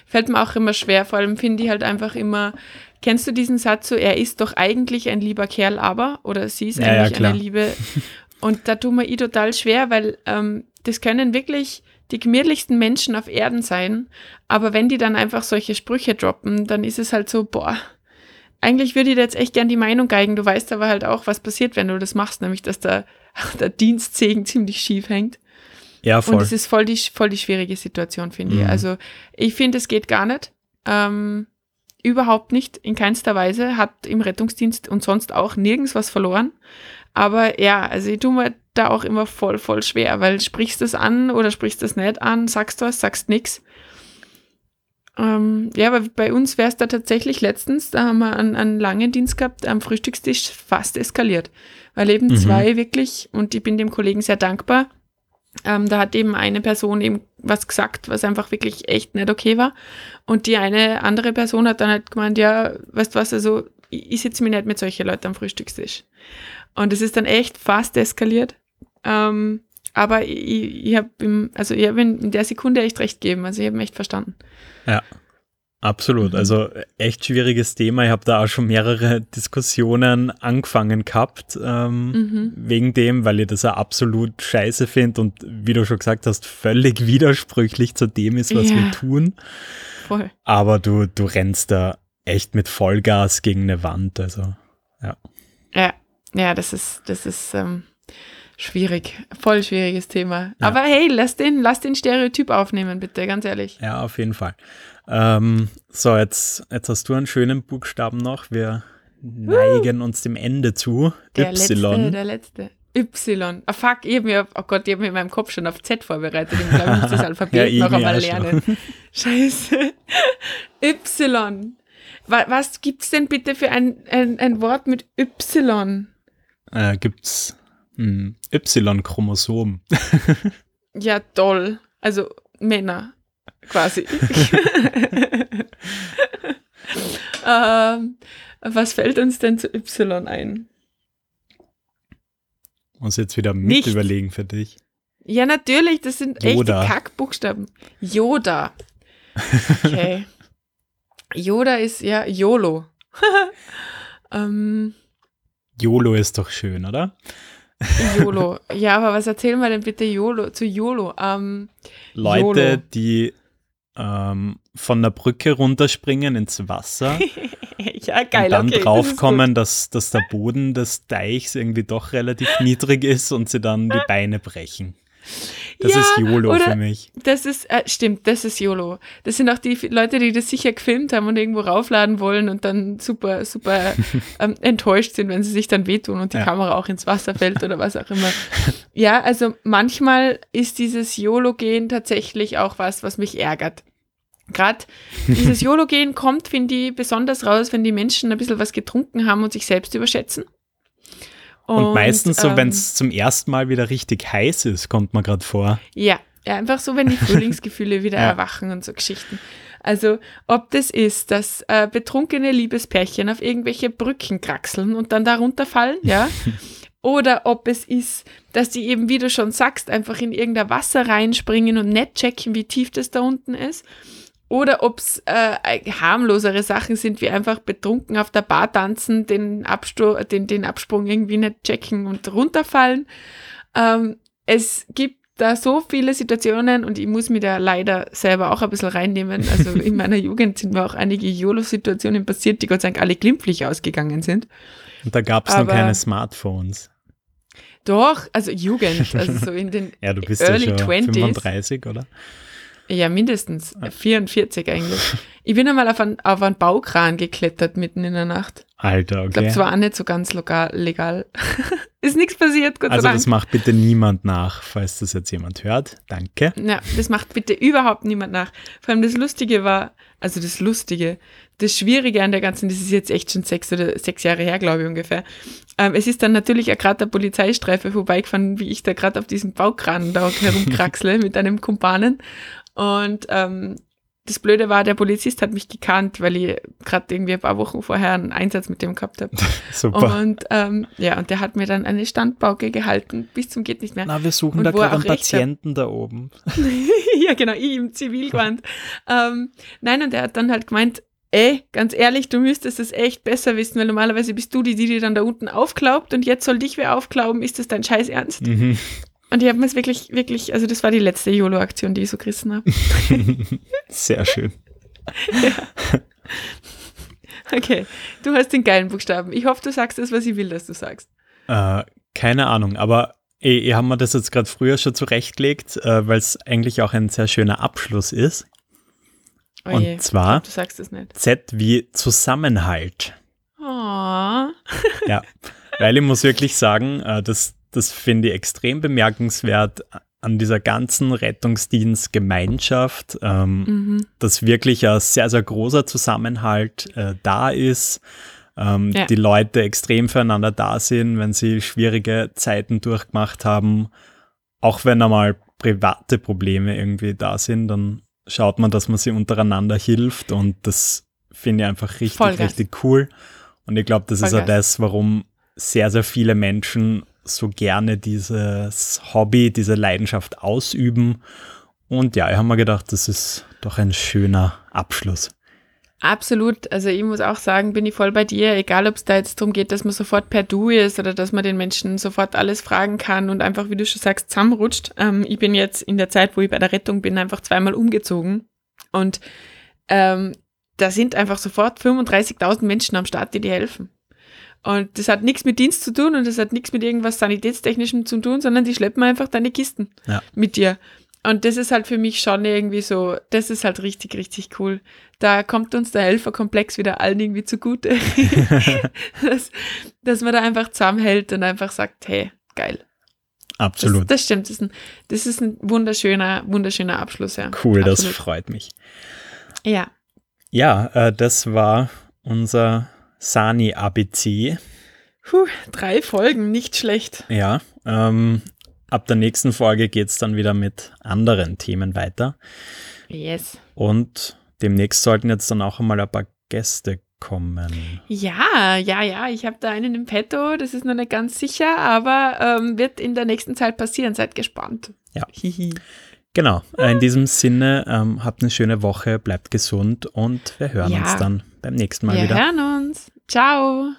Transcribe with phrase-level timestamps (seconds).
[0.07, 2.55] fällt mir auch immer schwer, vor allem finde ich halt einfach immer,
[3.03, 6.69] kennst du diesen Satz so, er ist doch eigentlich ein lieber Kerl, aber, oder sie
[6.69, 7.73] ist ja, eigentlich ja, eine liebe,
[8.41, 13.15] und da tut mir ich total schwer, weil ähm, das können wirklich die gemütlichsten Menschen
[13.15, 14.09] auf Erden sein,
[14.49, 17.77] aber wenn die dann einfach solche Sprüche droppen, dann ist es halt so, boah,
[18.61, 21.27] eigentlich würde ich dir jetzt echt gern die Meinung geigen, du weißt aber halt auch,
[21.27, 23.07] was passiert, wenn du das machst, nämlich, dass der,
[23.61, 25.39] der Dienstsegen ziemlich schief hängt.
[26.03, 26.37] Ja, voll.
[26.37, 28.63] Und es ist voll die, voll die schwierige Situation, finde mhm.
[28.63, 28.69] ich.
[28.69, 28.97] Also,
[29.35, 30.53] ich finde, es geht gar nicht.
[30.87, 31.47] Ähm,
[32.03, 36.53] überhaupt nicht, in keinster Weise, hat im Rettungsdienst und sonst auch nirgends was verloren.
[37.15, 40.85] Aber ja, also ich tue mir da auch immer voll, voll schwer, weil sprichst du
[40.85, 43.63] es an oder sprichst du es nicht an, sagst du was, sagst nichts.
[45.19, 48.81] Ähm, ja, aber bei uns wäre es da tatsächlich letztens, da haben wir einen, einen,
[48.81, 51.51] langen Dienst gehabt, am Frühstückstisch fast eskaliert.
[51.95, 52.37] Weil eben mhm.
[52.37, 54.89] zwei wirklich, und ich bin dem Kollegen sehr dankbar,
[55.65, 59.57] ähm, da hat eben eine Person eben was gesagt, was einfach wirklich echt nicht okay
[59.57, 59.75] war.
[60.27, 64.13] Und die eine andere Person hat dann halt gemeint, ja, weißt du was, also ich,
[64.13, 66.05] ich sitze mir nicht mit solchen Leuten am Frühstückstisch.
[66.75, 68.55] Und es ist dann echt fast eskaliert.
[69.05, 69.61] Ähm,
[69.93, 73.45] aber ich, ich habe ihm, also ich habe in der Sekunde echt recht gegeben.
[73.45, 74.35] Also ich habe ihn echt verstanden.
[74.87, 75.03] Ja.
[75.83, 76.39] Absolut, mhm.
[76.39, 78.05] also echt schwieriges Thema.
[78.05, 82.53] Ich habe da auch schon mehrere Diskussionen angefangen gehabt, ähm, mhm.
[82.55, 86.45] wegen dem, weil ich das ja absolut scheiße finde und wie du schon gesagt hast,
[86.45, 88.77] völlig widersprüchlich zu dem ist, was ja.
[88.77, 89.35] wir tun.
[90.07, 90.31] Voll.
[90.45, 94.55] Aber du, du rennst da echt mit Vollgas gegen eine Wand, also
[95.03, 95.17] ja.
[95.75, 95.95] Ja,
[96.35, 97.85] ja, das ist, das ist ähm,
[98.59, 100.53] schwierig, voll schwieriges Thema.
[100.61, 100.69] Ja.
[100.69, 103.79] Aber hey, lass den, lass den Stereotyp aufnehmen, bitte, ganz ehrlich.
[103.81, 104.55] Ja, auf jeden Fall.
[105.11, 108.51] Ähm, so, jetzt, jetzt hast du einen schönen Buchstaben noch.
[108.51, 108.85] Wir
[109.21, 111.13] neigen uns dem Ende zu.
[111.37, 111.57] Der y.
[111.57, 112.71] Letzte, der letzte.
[112.97, 113.63] Y.
[113.67, 116.05] Oh fuck, ich mir, oh Gott, ich habe mir in meinem Kopf schon auf Z
[116.05, 116.59] vorbereitet.
[116.61, 118.63] Ich glaube, ich muss das Alphabet ja, noch einmal lernen.
[119.13, 119.93] Scheiße.
[120.83, 121.77] Y.
[122.27, 126.07] Was, was gibt es denn bitte für ein, ein, ein Wort mit Y?
[126.71, 127.57] Äh, gibt's
[127.97, 129.81] hm, Y-Chromosom.
[130.95, 131.81] ja, toll.
[132.01, 132.29] Also
[132.61, 133.15] Männer
[133.69, 134.07] quasi.
[137.47, 138.17] ähm,
[138.61, 140.69] was fällt uns denn zu Y ein?
[142.99, 143.87] Muss jetzt wieder mit Nicht.
[143.89, 144.77] überlegen für dich.
[145.25, 146.83] Ja, natürlich, das sind Yoda.
[146.83, 147.67] echte Kackbuchstaben.
[148.01, 148.73] Yoda.
[149.85, 150.27] Okay.
[151.35, 152.85] Yoda ist ja YOLO.
[154.33, 154.95] ähm,
[155.81, 157.17] YOLO ist doch schön, oder?
[158.19, 158.59] YOLO.
[158.75, 161.15] Ja, aber was erzählen wir denn bitte YOLO, zu YOLO?
[161.19, 161.69] Ähm,
[162.15, 162.83] Leute, YOLO.
[162.93, 163.33] die
[163.97, 167.19] ähm, von der Brücke runterspringen ins Wasser.
[167.79, 168.45] ja, geil.
[168.45, 173.05] Und dann okay, draufkommen, das dass, dass der Boden des Deichs irgendwie doch relativ niedrig
[173.05, 174.95] ist und sie dann die Beine brechen.
[175.81, 177.11] Das ja, ist YOLO für mich.
[177.23, 178.99] Das ist, äh, stimmt, das ist YOLO.
[179.25, 182.65] Das sind auch die Leute, die das sicher gefilmt haben und irgendwo raufladen wollen und
[182.65, 183.95] dann super, super
[184.41, 186.45] ähm, enttäuscht sind, wenn sie sich dann wehtun und die ja.
[186.45, 188.31] Kamera auch ins Wasser fällt oder was auch immer.
[188.93, 193.85] Ja, also manchmal ist dieses YOLO-Gehen tatsächlich auch was, was mich ärgert.
[194.53, 194.85] Gerade
[195.29, 199.45] dieses YOLO-Gehen kommt, finde ich, besonders raus, wenn die Menschen ein bisschen was getrunken haben
[199.45, 200.45] und sich selbst überschätzen.
[201.71, 205.15] Und, und meistens so, ähm, wenn es zum ersten Mal wieder richtig heiß ist, kommt
[205.15, 205.79] man gerade vor.
[205.95, 208.31] Ja, ja, einfach so, wenn die Frühlingsgefühle wieder ja.
[208.31, 209.39] erwachen und so Geschichten.
[209.79, 215.65] Also, ob das ist, dass äh, betrunkene Liebespärchen auf irgendwelche Brücken kraxeln und dann darunter
[215.65, 216.29] fallen, ja.
[217.03, 221.07] Oder ob es ist, dass die eben, wie du schon sagst, einfach in irgendein Wasser
[221.07, 223.87] reinspringen und nicht checken, wie tief das da unten ist
[224.51, 229.65] oder ob es äh, harmlosere Sachen sind, wie einfach betrunken auf der Bar tanzen, den,
[229.65, 233.07] Abstu den, den Absprung irgendwie nicht checken und runterfallen.
[233.77, 238.61] Ähm, es gibt da so viele Situationen und ich muss mir da leider selber auch
[238.63, 239.49] ein bisschen reinnehmen.
[239.49, 243.15] Also in meiner Jugend sind mir auch einige YOLO-Situationen passiert, die Gott sei Dank alle
[243.15, 244.49] glimpflich ausgegangen sind.
[245.05, 246.91] Und da gab es noch keine Smartphones.
[247.85, 251.15] Doch, also Jugend, also so in den ja, du bist Early ja schon 20s.
[251.15, 252.05] 35, oder?
[252.91, 253.75] Ja, mindestens.
[253.91, 255.15] 44 eigentlich.
[255.43, 258.67] Ich bin einmal auf einen, auf einen Baukran geklettert mitten in der Nacht.
[258.77, 259.27] Alter, okay.
[259.27, 261.27] Ich glaube, es war auch nicht so ganz lokal, legal.
[262.03, 265.97] ist nichts passiert, Gott Also das macht bitte niemand nach, falls das jetzt jemand hört.
[266.09, 266.53] Danke.
[266.63, 268.53] Ja, das macht bitte überhaupt niemand nach.
[268.83, 271.19] Vor allem das Lustige war, also das Lustige,
[271.59, 274.59] das Schwierige an der ganzen, das ist jetzt echt schon sechs oder sechs Jahre her,
[274.59, 275.25] glaube ich ungefähr.
[275.79, 279.53] Ähm, es ist dann natürlich gerade der Polizeistreife vorbeigefahren, wie ich da gerade auf diesem
[279.53, 282.19] Baukran da herumkraxle mit einem Kumpanen.
[282.81, 283.77] Und ähm,
[284.25, 287.83] das Blöde war, der Polizist hat mich gekannt, weil ich gerade irgendwie ein paar Wochen
[287.83, 289.37] vorher einen Einsatz mit dem gehabt habe.
[289.73, 290.19] Super.
[290.19, 293.97] Und ähm, ja, und der hat mir dann eine Standbauke gehalten, bis zum geht nicht
[293.97, 294.07] mehr.
[294.07, 296.31] Na, wir suchen und da gerade einen Patienten da oben.
[297.27, 298.63] ja, genau, ich im Zivilgewand.
[299.07, 299.51] ähm,
[299.83, 303.59] nein, und er hat dann halt gemeint, ey, ganz ehrlich, du müsstest es echt besser
[303.59, 306.59] wissen, weil normalerweise bist du die, die dir dann da unten aufklaubt und jetzt soll
[306.59, 308.47] dich wer aufklauben, ist das dein Scheiß Ernst?
[308.47, 308.79] Mhm.
[309.31, 312.11] Und ich habe mir es wirklich, wirklich, also das war die letzte YOLO-Aktion, die ich
[312.11, 312.71] so gerissen habe.
[313.89, 314.53] Sehr schön.
[315.33, 316.01] ja.
[317.53, 317.87] Okay,
[318.23, 319.33] du hast den geilen Buchstaben.
[319.33, 321.09] Ich hoffe, du sagst das, was ich will, dass du sagst.
[321.49, 326.07] Äh, keine Ahnung, aber eh, ich habe mir das jetzt gerade früher schon zurechtgelegt, äh,
[326.07, 328.47] weil es eigentlich auch ein sehr schöner Abschluss ist.
[329.65, 333.15] Oh Und zwar glaub, Z wie Zusammenhalt.
[333.59, 333.65] Oh.
[335.07, 335.23] ja,
[335.79, 339.83] weil ich muss wirklich sagen, äh, das, das finde ich extrem bemerkenswert
[340.21, 344.07] an dieser ganzen Rettungsdienstgemeinschaft, ähm, mhm.
[344.19, 348.03] dass wirklich ein sehr, sehr großer Zusammenhalt äh, da ist.
[348.57, 349.07] Ähm, ja.
[349.07, 353.89] Die Leute extrem füreinander da sind, wenn sie schwierige Zeiten durchgemacht haben.
[354.61, 359.79] Auch wenn einmal private Probleme irgendwie da sind, dann schaut man, dass man sie untereinander
[359.79, 362.41] hilft und das finde ich einfach richtig, Vollgas.
[362.41, 363.09] richtig cool.
[363.67, 364.33] Und ich glaube, das Vollgas.
[364.33, 365.25] ist auch das, warum
[365.57, 371.23] sehr, sehr viele Menschen so gerne dieses Hobby, diese Leidenschaft ausüben.
[371.89, 375.31] Und ja, ich habe mir gedacht, das ist doch ein schöner Abschluss.
[376.01, 376.73] Absolut.
[376.73, 379.41] Also ich muss auch sagen, bin ich voll bei dir, egal ob es da jetzt
[379.41, 382.63] darum geht, dass man sofort per Du ist oder dass man den Menschen sofort alles
[382.63, 384.93] fragen kann und einfach, wie du schon sagst, zusammenrutscht.
[384.97, 387.75] Ähm, ich bin jetzt in der Zeit, wo ich bei der Rettung bin, einfach zweimal
[387.75, 388.49] umgezogen
[388.93, 389.21] und
[389.89, 390.33] ähm,
[390.79, 393.91] da sind einfach sofort 35.000 Menschen am Start, die dir helfen.
[394.63, 398.05] Und das hat nichts mit Dienst zu tun und das hat nichts mit irgendwas Sanitätstechnischem
[398.05, 400.23] zu tun, sondern die schleppen einfach deine Kisten ja.
[400.35, 400.79] mit dir.
[401.23, 404.81] Und das ist halt für mich schon irgendwie so, das ist halt richtig, richtig cool.
[405.19, 407.91] Da kommt uns der Helferkomplex wieder allen irgendwie zugute.
[409.23, 409.51] dass,
[410.03, 412.85] dass man da einfach zusammenhält und einfach sagt, hey, geil.
[413.59, 414.03] Absolut.
[414.03, 414.49] Das, das stimmt.
[414.49, 414.73] Das ist, ein,
[415.09, 417.51] das ist ein wunderschöner, wunderschöner Abschluss, ja.
[417.63, 417.87] Cool, Absolut.
[417.87, 418.71] das freut mich.
[419.65, 419.91] Ja.
[420.51, 421.91] Ja, äh, das war
[422.23, 422.89] unser
[423.23, 424.57] Sani ABC.
[425.23, 427.25] Puh, drei Folgen, nicht schlecht.
[427.29, 428.41] Ja, ähm,
[428.89, 432.37] ab der nächsten Folge geht es dann wieder mit anderen Themen weiter.
[433.09, 433.59] Yes.
[433.75, 438.01] Und demnächst sollten jetzt dann auch einmal ein paar Gäste kommen.
[438.09, 441.77] Ja, ja, ja, ich habe da einen im Petto, das ist noch nicht ganz sicher,
[441.77, 444.15] aber ähm, wird in der nächsten Zeit passieren.
[444.15, 444.95] Seid gespannt.
[445.13, 445.25] Ja.
[446.33, 451.03] genau, in diesem Sinne, ähm, habt eine schöne Woche, bleibt gesund und wir hören ja.
[451.03, 452.37] uns dann beim nächsten Mal wir wieder.
[452.37, 453.11] Wir hören uns.
[453.29, 453.93] Ciao.